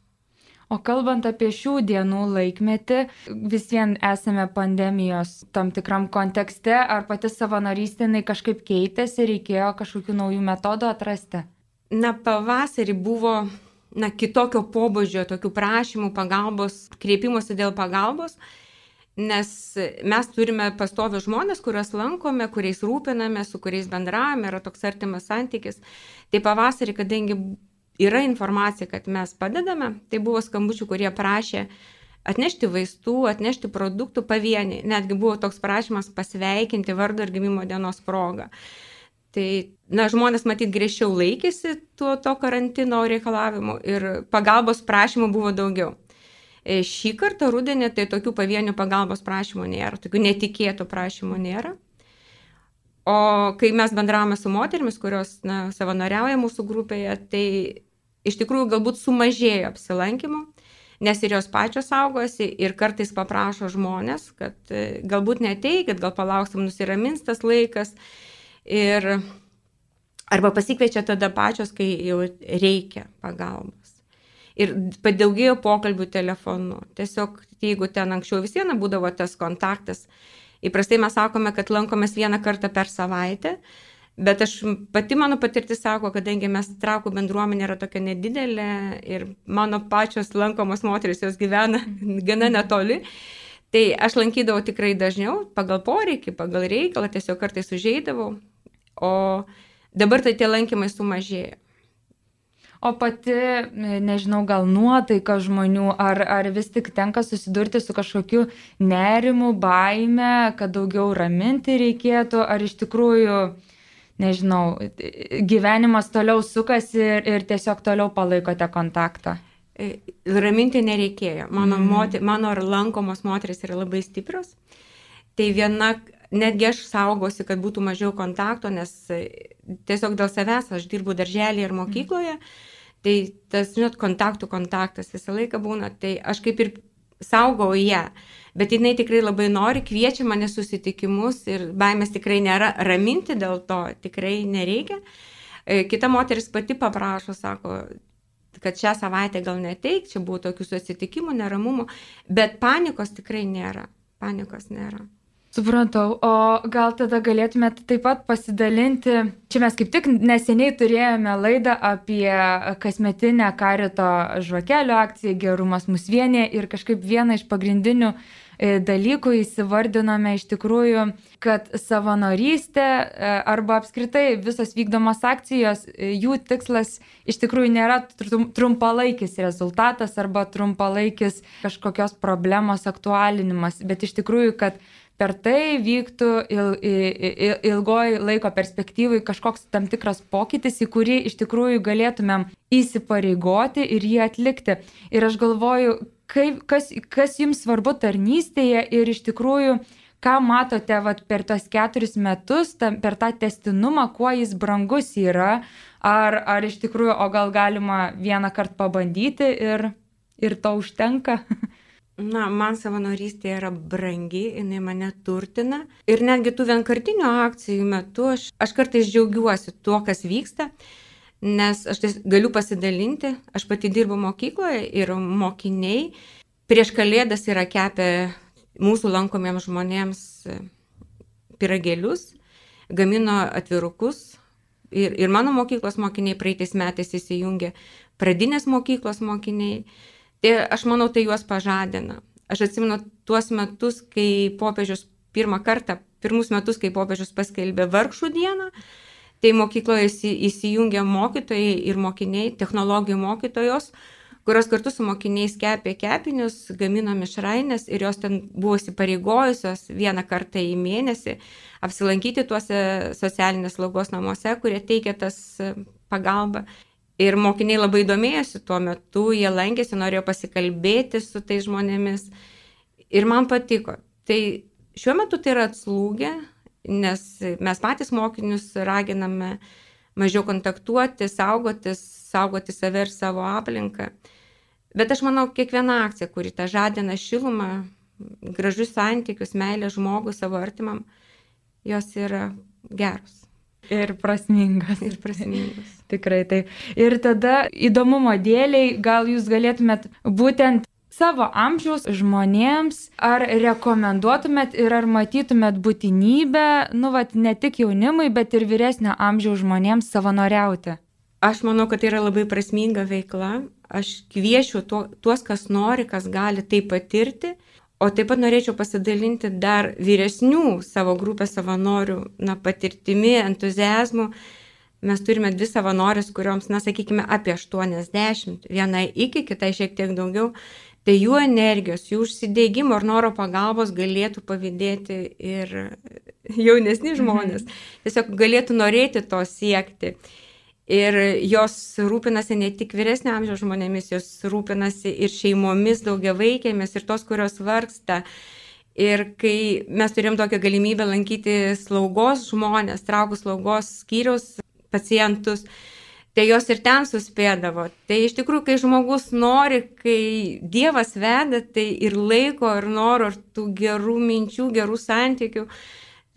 O 0.66 0.80
kalbant 0.82 1.26
apie 1.28 1.52
šių 1.54 1.76
dienų 1.86 2.24
laikmetį, 2.34 3.02
vis 3.52 3.68
vien 3.70 3.92
esame 4.02 4.48
pandemijos 4.50 5.44
tam 5.54 5.70
tikram 5.70 6.08
kontekste, 6.10 6.74
ar 6.74 7.06
pati 7.06 7.30
savanorystė 7.30 8.08
kažkaip 8.26 8.64
keitėsi, 8.66 9.28
reikėjo 9.30 9.70
kažkokių 9.78 10.16
naujų 10.18 10.42
metodų 10.48 10.88
atrasti? 10.90 11.44
Na, 11.94 12.10
pavasarį 12.18 12.96
buvo 12.98 13.36
na, 13.94 14.10
kitokio 14.10 14.64
pobūdžio, 14.74 15.22
tokių 15.30 15.52
prašymų, 15.54 16.10
pagalbos, 16.16 16.86
kreipimuose 16.98 17.54
dėl 17.54 17.70
pagalbos, 17.76 18.34
nes 19.16 19.48
mes 20.02 20.32
turime 20.34 20.66
pastovius 20.76 21.28
žmonės, 21.28 21.62
kuriuos 21.62 21.94
lankome, 21.94 22.50
kuriais 22.52 22.82
rūpiname, 22.82 23.46
su 23.46 23.62
kuriais 23.62 23.86
bendravome, 23.92 24.50
yra 24.50 24.58
toks 24.64 24.82
artimas 24.90 25.30
santykis. 25.30 25.78
Tai 26.34 26.42
pavasarį, 26.44 26.96
kadangi 26.98 27.38
yra 27.98 28.22
informacija, 28.26 28.88
kad 28.90 29.08
mes 29.08 29.34
padedame. 29.38 29.94
Tai 30.10 30.20
buvo 30.22 30.40
skambučių, 30.44 30.88
kurie 30.90 31.10
prašė 31.14 31.66
atnešti 32.26 32.70
vaistų, 32.70 33.26
atnešti 33.30 33.70
produktų 33.72 34.26
pavieniai. 34.26 34.82
Netgi 34.88 35.18
buvo 35.18 35.36
toks 35.40 35.60
prašymas 35.62 36.10
pasveikinti 36.14 36.96
vardo 36.96 37.26
ir 37.26 37.32
gimimo 37.34 37.64
dienos 37.68 38.02
progą. 38.04 38.50
Tai, 39.36 39.48
na, 39.92 40.08
žmonės 40.08 40.46
matyt 40.48 40.72
griežčiau 40.72 41.10
laikėsi 41.12 41.76
tuo 42.00 42.14
to 42.16 42.32
karantino 42.40 43.02
reikalavimu 43.04 43.78
ir 43.84 44.06
pagalbos 44.32 44.80
prašymų 44.86 45.28
buvo 45.34 45.52
daugiau. 45.52 45.92
E, 46.64 46.80
šį 46.82 47.12
kartą 47.20 47.50
rudenį 47.52 47.92
tai 47.94 48.08
tokių 48.10 48.32
pavienių 48.34 48.72
pagalbos 48.78 49.20
prašymų 49.26 49.68
nėra, 49.70 50.00
tokių 50.02 50.22
netikėtų 50.24 50.88
prašymų 50.88 51.36
nėra. 51.42 51.76
O 53.06 53.18
kai 53.60 53.70
mes 53.70 53.92
bendravome 53.94 54.34
su 54.40 54.50
moterimis, 54.50 54.96
kurios 54.98 55.36
na, 55.46 55.68
savanoriauja 55.70 56.40
mūsų 56.42 56.64
grupėje, 56.66 57.12
tai 57.30 57.46
iš 58.26 58.38
tikrųjų 58.42 58.68
galbūt 58.74 59.00
sumažėjo 59.00 59.70
apsilankimų, 59.70 60.42
nes 61.06 61.22
ir 61.22 61.36
jos 61.36 61.48
pačios 61.52 61.90
saugosi 61.92 62.48
ir 62.48 62.74
kartais 62.78 63.12
paprašo 63.16 63.70
žmonės, 63.72 64.30
kad 64.38 64.56
e, 64.72 65.02
galbūt 65.06 65.42
neteikit, 65.44 66.00
gal 66.02 66.14
palauksim 66.16 66.64
nusiramins 66.64 67.24
tas 67.26 67.44
laikas. 67.46 67.94
Ir 68.66 69.20
arba 70.32 70.50
pasikviečia 70.50 71.04
tada 71.06 71.30
pačios, 71.30 71.72
kai 71.76 71.90
jau 72.06 72.22
reikia 72.62 73.06
pagalbos. 73.22 73.92
Ir 74.56 74.72
padaugėjo 75.04 75.58
pokalbių 75.60 76.06
telefonu. 76.08 76.80
Tiesiog, 76.96 77.42
jeigu 77.60 77.90
ten 77.92 78.14
anksčiau 78.16 78.40
vis 78.40 78.56
viena 78.56 78.74
būdavo 78.78 79.10
tas 79.14 79.36
kontaktas, 79.36 80.06
įprastai 80.64 80.98
mes 81.02 81.14
sakome, 81.14 81.52
kad 81.52 81.70
lankomės 81.70 82.16
vieną 82.16 82.40
kartą 82.42 82.72
per 82.72 82.88
savaitę, 82.88 83.58
Bet 84.16 84.40
aš 84.40 84.60
pati 84.92 85.14
mano 85.14 85.36
patirtis 85.40 85.82
sako, 85.84 86.08
kadangi 86.14 86.48
mes 86.48 86.70
traukų 86.80 87.10
bendruomenė 87.18 87.66
yra 87.66 87.74
tokia 87.76 88.00
nedidelė 88.00 88.68
ir 89.04 89.26
mano 89.44 89.82
pačios 89.90 90.32
lankomos 90.32 90.84
moteris 90.88 91.20
jos 91.20 91.36
gyvena 91.36 91.82
gana 92.28 92.48
netoli, 92.48 93.02
tai 93.74 93.90
aš 93.92 94.16
lankydavau 94.16 94.64
tikrai 94.64 94.94
dažniau 94.96 95.42
pagal 95.58 95.82
poreikį, 95.84 96.32
pagal 96.38 96.64
reikalą, 96.72 97.12
tiesiog 97.12 97.36
kartais 97.42 97.68
užeidavau, 97.76 98.38
o 98.96 99.12
dabar 99.92 100.24
tai 100.24 100.32
tie 100.32 100.48
lankymai 100.48 100.88
sumažėjo. 100.88 101.60
O 102.80 102.92
pati, 102.96 103.36
nežinau, 104.04 104.42
gal 104.48 104.66
nuotaika 104.68 105.38
žmonių, 105.42 105.90
ar, 106.00 106.20
ar 106.22 106.48
vis 106.56 106.68
tik 106.72 106.92
tenka 106.96 107.24
susidurti 107.24 107.80
su 107.80 107.92
kažkokiu 107.96 108.48
nerimu, 108.80 109.54
baime, 109.60 110.52
kad 110.56 110.72
daugiau 110.76 111.08
raminti 111.16 111.76
reikėtų, 111.80 112.44
ar 112.44 112.62
iš 112.62 112.76
tikrųjų 112.84 113.38
nežinau, 114.22 114.76
gyvenimas 115.48 116.10
toliau 116.14 116.42
sukasi 116.44 117.00
ir, 117.02 117.26
ir 117.28 117.46
tiesiog 117.48 117.82
toliau 117.84 118.12
palaikote 118.14 118.68
kontaktą? 118.72 119.36
E, 119.76 119.98
raminti 120.24 120.82
nereikėjo. 120.84 121.50
Mano, 121.50 121.78
mm. 121.78 121.90
moter, 121.90 122.24
mano 122.24 122.54
lankomos 122.56 123.24
moteris 123.28 123.64
yra 123.66 123.80
labai 123.82 124.00
stiprios. 124.04 124.54
Tai 125.36 125.50
viena, 125.52 125.92
netgi 126.32 126.70
aš 126.70 126.86
saugosi, 126.88 127.44
kad 127.44 127.60
būtų 127.60 127.84
mažiau 127.84 128.14
kontakto, 128.16 128.72
nes 128.72 128.94
e, 129.12 129.26
tiesiog 129.88 130.16
dėl 130.16 130.32
savęs 130.32 130.72
aš 130.72 130.88
dirbu 130.88 131.16
darželėje 131.18 131.68
ir 131.68 131.76
mokykloje. 131.76 132.38
Mm. 132.40 132.72
Tai 133.06 133.14
tas, 133.54 133.68
žinot, 133.76 133.94
kontaktų 134.00 134.48
kontaktas 134.50 135.12
visą 135.14 135.34
laiką 135.36 135.60
būna. 135.62 135.92
Tai 136.02 136.16
aš 136.26 136.40
kaip 136.42 136.62
ir 136.64 136.72
saugau 137.22 137.70
ją. 137.78 138.08
Bet 138.56 138.72
jinai 138.72 138.94
tikrai 138.96 139.20
labai 139.20 139.50
nori, 139.52 139.82
kviečia 139.84 140.24
mane 140.24 140.48
susitikimus 140.48 141.42
ir 141.52 141.66
baimės 141.76 142.14
tikrai 142.14 142.38
nėra, 142.44 142.70
raminti 142.88 143.36
dėl 143.36 143.60
to 143.68 143.82
tikrai 144.00 144.38
nereikia. 144.48 144.96
E, 145.66 145.82
kita 145.90 146.08
moteris 146.08 146.48
pati 146.52 146.76
paprašo, 146.78 147.34
sako, 147.36 147.82
kad 148.62 148.78
šią 148.80 148.94
savaitę 148.96 149.42
gal 149.44 149.60
neteik, 149.60 150.08
čia 150.08 150.22
buvo 150.24 150.40
tokių 150.46 150.64
susitikimų, 150.70 151.36
neramumų, 151.36 151.84
bet 152.32 152.56
panikos 152.62 153.12
tikrai 153.18 153.44
nėra. 153.50 153.90
Panikos 154.22 154.70
nėra. 154.72 155.04
Supratau, 155.56 156.16
o 156.20 156.32
gal 156.68 156.92
tada 156.96 157.20
galėtumėte 157.24 157.84
taip 157.88 158.02
pat 158.04 158.24
pasidalinti, 158.28 159.14
čia 159.52 159.60
mes 159.62 159.76
kaip 159.78 159.92
tik 159.92 160.08
neseniai 160.12 160.74
turėjome 160.76 161.36
laidą 161.40 161.76
apie 161.90 162.28
kasmetinę 162.82 163.48
karito 163.56 164.08
žvakelio 164.44 164.98
akciją 165.00 165.36
Gerumas 165.40 165.88
mus 165.88 166.08
vienė 166.12 166.44
ir 166.52 166.68
kažkaip 166.72 167.00
vieną 167.00 167.38
iš 167.38 167.46
pagrindinių 167.48 168.10
e, 168.12 168.18
dalykų 168.58 169.34
įsivardinome 169.42 170.36
iš 170.38 170.46
tikrųjų, 170.52 171.06
kad 171.44 171.68
savanorystė 171.76 172.84
e, 172.86 173.32
arba 173.44 173.80
apskritai 173.82 174.38
visos 174.40 174.72
vykdomos 174.76 175.20
akcijos, 175.26 175.84
e, 175.92 176.14
jų 176.16 176.38
tikslas 176.48 176.96
iš 177.28 177.40
tikrųjų 177.42 177.72
nėra 177.74 178.02
trumpalaikis 178.56 179.36
rezultatas 179.42 180.16
arba 180.18 180.46
trumpalaikis 180.48 181.42
kažkokios 181.64 182.16
problemos 182.20 182.88
aktualinimas, 182.88 183.82
bet 183.84 184.06
iš 184.08 184.16
tikrųjų, 184.22 184.56
kad 184.56 184.80
per 185.16 185.32
tai 185.32 185.76
vyktų 185.80 186.30
il, 186.52 186.72
il, 186.84 187.54
ilgoj 187.70 188.18
laiko 188.20 188.50
perspektyvai 188.52 189.22
kažkoks 189.24 189.68
tam 189.72 189.88
tikras 189.88 190.20
pokytis, 190.20 190.80
į 190.84 190.90
kurį 190.92 191.22
iš 191.30 191.38
tikrųjų 191.40 191.80
galėtumėm 191.84 192.48
įsipareigoti 192.72 193.84
ir 193.96 194.04
jį 194.04 194.20
atlikti. 194.26 194.80
Ir 195.12 195.28
aš 195.28 195.40
galvoju, 195.40 195.98
kaip, 196.30 196.64
kas, 196.70 196.90
kas 197.12 197.38
jums 197.40 197.62
svarbu 197.64 197.96
tarnystėje 198.02 198.82
ir 198.98 199.12
iš 199.12 199.22
tikrųjų, 199.28 199.78
ką 200.24 200.36
matote 200.42 200.98
vat, 201.04 201.22
per 201.28 201.44
tos 201.46 201.68
keturis 201.70 202.16
metus, 202.16 202.74
tam, 202.80 203.00
per 203.02 203.18
tą 203.20 203.30
testinumą, 203.36 204.08
kuo 204.16 204.32
jis 204.34 204.56
brangus 204.58 205.12
yra, 205.20 205.60
ar, 206.00 206.40
ar 206.56 206.66
iš 206.66 206.80
tikrųjų, 206.84 207.14
o 207.14 207.28
gal 207.32 207.52
galima 207.54 208.10
vieną 208.16 208.50
kartą 208.54 208.80
pabandyti 208.84 209.50
ir, 209.70 209.90
ir 210.42 210.58
to 210.62 210.76
užtenka? 210.80 211.40
Na, 212.16 212.46
man 212.48 212.78
savanorystė 212.80 213.50
yra 213.58 213.68
brangi, 213.68 214.46
jinai 214.56 214.78
mane 214.80 215.10
turtina. 215.24 215.82
Ir 216.08 216.22
netgi 216.24 216.54
tų 216.56 216.64
vienkartinių 216.70 217.26
akcijų 217.44 217.84
metu 217.90 218.30
aš, 218.32 218.46
aš 218.56 218.72
kartais 218.72 219.10
džiaugiuosi 219.10 219.74
tuo, 219.84 219.98
kas 220.06 220.24
vyksta, 220.24 220.70
nes 221.42 221.84
aš 221.86 222.00
tai 222.02 222.10
galiu 222.24 222.50
pasidalinti. 222.54 223.34
Aš 223.54 223.66
pati 223.68 223.90
dirbu 223.92 224.16
mokykloje 224.20 224.84
ir 224.96 225.12
mokiniai 225.14 226.10
prieš 226.70 226.92
kalėdas 226.96 227.46
yra 227.50 227.66
kepę 227.70 228.08
mūsų 228.82 229.10
lankomiems 229.12 229.68
žmonėms 229.68 230.22
piragėlius, 231.60 232.34
gamino 232.88 233.38
atvirukus. 233.46 234.36
Ir, 234.94 235.16
ir 235.18 235.30
mano 235.32 235.50
mokyklos 235.54 235.96
mokiniai 235.98 236.36
praeitais 236.38 236.76
metais 236.78 237.10
įsijungė, 237.16 237.72
pradinės 238.22 238.68
mokyklos 238.70 239.18
mokiniai. 239.24 239.84
Tai 240.44 240.52
aš 240.70 240.84
manau, 240.86 241.08
tai 241.10 241.24
juos 241.24 241.42
pažadina. 241.48 242.20
Aš 242.46 242.68
atsimenu 242.68 243.00
tuos 243.26 243.50
metus, 243.50 243.98
kai 244.14 244.52
popiežius 244.60 245.08
pirmą 245.34 245.58
kartą, 245.66 245.98
pirmus 246.22 246.52
metus, 246.54 246.78
kai 246.78 246.92
popiežius 246.94 247.34
paskelbė 247.34 247.88
vargšų 247.90 248.30
dieną, 248.36 248.68
tai 249.44 249.52
mokykloje 249.56 250.08
įsijungė 250.48 251.02
mokytojai 251.06 251.74
ir 251.90 251.98
mokiniai, 252.00 252.52
technologijų 252.58 253.18
mokytojos, 253.20 253.90
kurios 254.46 254.68
kartu 254.70 254.92
su 254.94 255.04
mokiniais 255.06 255.56
kepė 255.58 255.96
kepinius, 255.98 256.58
gamino 256.78 257.14
mišrainės 257.18 257.88
ir 257.90 258.06
jos 258.06 258.20
ten 258.22 258.40
buvo 258.54 258.76
įsipareigojusios 258.78 259.88
vieną 259.90 260.22
kartą 260.28 260.62
į 260.62 260.76
mėnesį 260.78 261.36
apsilankyti 261.86 262.46
tuose 262.48 262.80
socialinės 263.18 263.76
slaugos 263.76 264.12
namuose, 264.14 264.54
kurie 264.62 264.80
teikia 264.80 265.16
tas 265.18 265.38
pagalbą. 266.12 266.64
Ir 267.16 267.38
mokiniai 267.40 267.80
labai 267.80 268.02
domėjosi 268.04 268.60
tuo 268.68 268.76
metu, 268.82 269.30
jie 269.32 269.48
lankėsi, 269.48 269.96
norėjo 269.96 270.20
pasikalbėti 270.26 271.22
su 271.24 271.40
tais 271.40 271.64
žmonėmis. 271.64 272.26
Ir 273.08 273.24
man 273.28 273.48
patiko. 273.48 273.96
Tai 274.28 274.38
šiuo 275.00 275.14
metu 275.16 275.40
tai 275.40 275.54
yra 275.54 275.64
atslūgę, 275.70 276.34
nes 276.88 277.22
mes 277.60 277.82
patys 277.82 278.12
mokinius 278.14 278.70
raginame 278.86 279.56
mažiau 280.16 280.44
kontaktuoti, 280.46 281.28
saugotis, 281.28 282.00
saugoti 282.30 282.72
save 282.72 283.04
ir 283.06 283.12
savo 283.12 283.44
aplinką. 283.44 284.10
Bet 284.96 285.12
aš 285.12 285.22
manau, 285.26 285.50
kiekviena 285.52 286.04
akcija, 286.06 286.30
kuri 286.32 286.54
tą 286.56 286.68
žadina 286.72 287.18
šilumą, 287.20 287.84
gražius 288.56 288.94
santykius, 288.96 289.52
meilę 289.52 289.90
žmogui, 289.92 290.32
savo 290.32 290.56
artimam, 290.56 291.04
jos 291.84 292.08
yra 292.16 292.48
geros. 292.88 293.42
Ir 293.92 294.16
prasmingas. 294.18 295.02
Ir 295.04 295.18
prasmingas. 295.22 295.92
Tikrai 296.10 296.42
tai. 296.48 296.64
Ir 296.98 297.18
tada 297.22 297.66
įdomumo 297.70 298.32
dėliai, 298.40 298.96
gal 299.02 299.28
jūs 299.30 299.46
galėtumėt 299.50 300.08
būtent 300.24 300.88
savo 301.16 301.48
amžiaus 301.52 302.06
žmonėms, 302.18 303.10
ar 303.16 303.44
rekomenduotumėt 303.64 304.76
ir 304.78 304.92
ar 304.92 305.08
matytumėt 305.08 305.80
būtinybę, 305.82 306.66
nu, 306.92 307.12
vat, 307.14 307.34
ne 307.34 307.54
tik 307.56 307.80
jaunimui, 307.82 308.28
bet 308.28 308.54
ir 308.54 308.68
vyresnio 308.68 309.16
amžiaus 309.16 309.62
žmonėms 309.64 310.12
savanoriauti? 310.12 310.98
Aš 311.44 311.62
manau, 311.68 311.88
kad 311.88 312.02
tai 312.02 312.12
yra 312.12 312.24
labai 312.24 312.46
prasminga 312.48 313.04
veikla. 313.08 313.66
Aš 313.86 314.26
kviečiu 314.32 314.82
tuo, 314.82 315.06
tuos, 315.22 315.44
kas 315.46 315.68
nori, 315.70 316.06
kas 316.08 316.26
gali 316.32 316.64
tai 316.66 316.80
patirti 316.82 317.54
O 317.96 318.10
taip 318.12 318.28
pat 318.28 318.40
norėčiau 318.42 318.74
pasidalinti 318.76 319.48
dar 319.60 319.94
vyresnių 319.96 320.82
savo 320.84 321.14
grupės 321.16 321.54
savanorių 321.56 322.18
na, 322.44 322.56
patirtimi, 322.60 323.38
entuzijazmu. 323.40 324.28
Mes 325.06 325.22
turime 325.24 325.48
dvi 325.54 325.68
savanorės, 325.70 326.28
kurioms, 326.36 326.68
na, 326.72 326.80
sakykime, 326.84 327.24
apie 327.24 327.54
80, 327.56 328.68
viena 328.68 329.04
iki, 329.06 329.46
kitai 329.48 329.72
šiek 329.76 329.96
tiek 329.96 330.12
daugiau. 330.16 330.50
Tai 331.06 331.14
jų 331.14 331.36
energijos, 331.38 332.08
jų 332.10 332.24
užsidėgymo 332.24 332.96
ir 332.98 333.04
noro 333.06 333.30
pagalbos 333.34 333.92
galėtų 333.94 334.42
pavydėti 334.46 335.20
ir 335.38 335.76
jaunesni 336.68 337.14
žmonės. 337.18 337.62
Mhm. 337.62 337.84
Tiesiog 338.06 338.34
galėtų 338.40 338.74
norėti 338.80 339.22
to 339.30 339.44
siekti. 339.46 340.16
Ir 340.86 341.16
jos 341.42 341.74
rūpinasi 341.98 342.54
ne 342.58 342.68
tik 342.74 342.92
vyresnio 342.94 343.32
amžiaus 343.34 343.58
žmonėmis, 343.58 344.12
jos 344.12 344.26
rūpinasi 344.46 345.10
ir 345.10 345.32
šeimomis 345.34 346.04
daugiavaikėmis, 346.06 346.94
ir 346.94 347.06
tos, 347.08 347.24
kurios 347.26 347.58
vargsta. 347.58 348.20
Ir 348.96 349.24
kai 349.38 349.82
mes 349.86 350.14
turėjom 350.14 350.38
tokią 350.38 350.60
galimybę 350.62 351.04
lankyti 351.06 351.74
slaugos 351.78 352.46
žmonės, 352.52 353.02
traukų 353.06 353.38
slaugos 353.40 353.90
skyrius 354.04 354.54
pacientus, 354.94 355.66
tai 356.36 356.44
jos 356.50 356.68
ir 356.68 356.82
ten 356.84 357.06
suspėdavo. 357.08 357.86
Tai 358.08 358.18
iš 358.20 358.36
tikrųjų, 358.36 358.64
kai 358.66 358.76
žmogus 358.80 359.30
nori, 359.32 359.80
kai 360.02 360.20
Dievas 360.60 361.14
veda, 361.16 361.62
tai 361.64 361.88
ir 362.04 362.16
laiko, 362.18 362.68
ir 362.76 362.90
noro, 362.92 363.30
ir 363.32 363.38
tų 363.56 363.70
gerų 363.80 364.18
minčių, 364.20 364.68
gerų 364.76 365.00
santykių, 365.00 365.64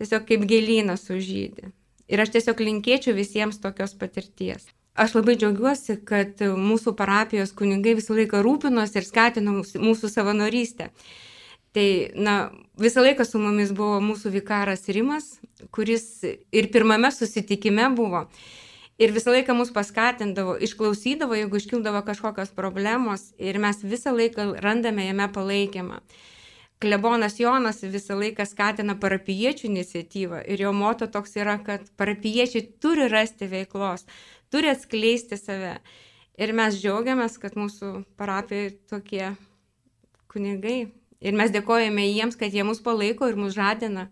tiesiog 0.00 0.24
kaip 0.30 0.46
gėlynas 0.48 1.04
užžydė. 1.12 1.68
Ir 2.10 2.22
aš 2.24 2.32
tiesiog 2.34 2.62
linkėčiau 2.64 3.14
visiems 3.14 3.60
tokios 3.62 3.92
patirties. 3.98 4.70
Aš 5.00 5.14
labai 5.14 5.36
džiaugiuosi, 5.38 6.00
kad 6.08 6.40
mūsų 6.42 6.96
parapijos 6.98 7.52
kunigai 7.56 7.94
visą 8.00 8.16
laiką 8.16 8.40
rūpinosi 8.44 8.98
ir 8.98 9.06
skatino 9.06 9.60
mūsų 9.60 10.10
savanorystę. 10.10 10.88
Tai, 11.76 11.86
na, 12.18 12.34
visą 12.80 13.04
laiką 13.04 13.28
su 13.28 13.38
mumis 13.38 13.70
buvo 13.76 14.00
mūsų 14.02 14.32
vikaras 14.34 14.88
Rimas, 14.90 15.36
kuris 15.70 16.24
ir 16.24 16.72
pirmame 16.74 17.12
susitikime 17.14 17.86
buvo. 17.94 18.24
Ir 19.00 19.14
visą 19.16 19.32
laiką 19.32 19.54
mus 19.56 19.70
paskatindavo, 19.72 20.58
išklausydavo, 20.60 21.32
jeigu 21.38 21.56
iškildavo 21.56 22.02
kažkokios 22.04 22.50
problemos 22.52 23.30
ir 23.40 23.56
mes 23.62 23.80
visą 23.80 24.12
laiką 24.12 24.50
randame 24.60 25.06
jame 25.06 25.28
palaikymą. 25.32 26.02
Klebonas 26.80 27.38
Jonas 27.40 27.80
visą 27.94 28.18
laiką 28.20 28.44
skatina 28.48 28.98
parapiečių 29.00 29.70
iniciatyvą 29.70 30.42
ir 30.52 30.64
jo 30.66 30.74
moto 30.76 31.08
toks 31.08 31.36
yra, 31.40 31.56
kad 31.64 31.88
parapiečiai 31.96 32.66
turi 32.80 33.08
rasti 33.08 33.48
veiklos, 33.48 34.04
turi 34.52 34.68
atskleisti 34.74 35.40
save. 35.40 35.74
Ir 36.40 36.52
mes 36.56 36.76
džiaugiamės, 36.80 37.40
kad 37.40 37.56
mūsų 37.56 38.04
parapijai 38.20 38.70
tokie 38.88 39.26
kunigai. 40.28 40.78
Ir 41.20 41.36
mes 41.36 41.52
dėkojame 41.52 42.04
jiems, 42.08 42.36
kad 42.40 42.52
jie 42.52 42.64
mus 42.68 42.84
palaiko 42.84 43.28
ir 43.28 43.36
mus 43.36 43.56
žadina, 43.56 44.10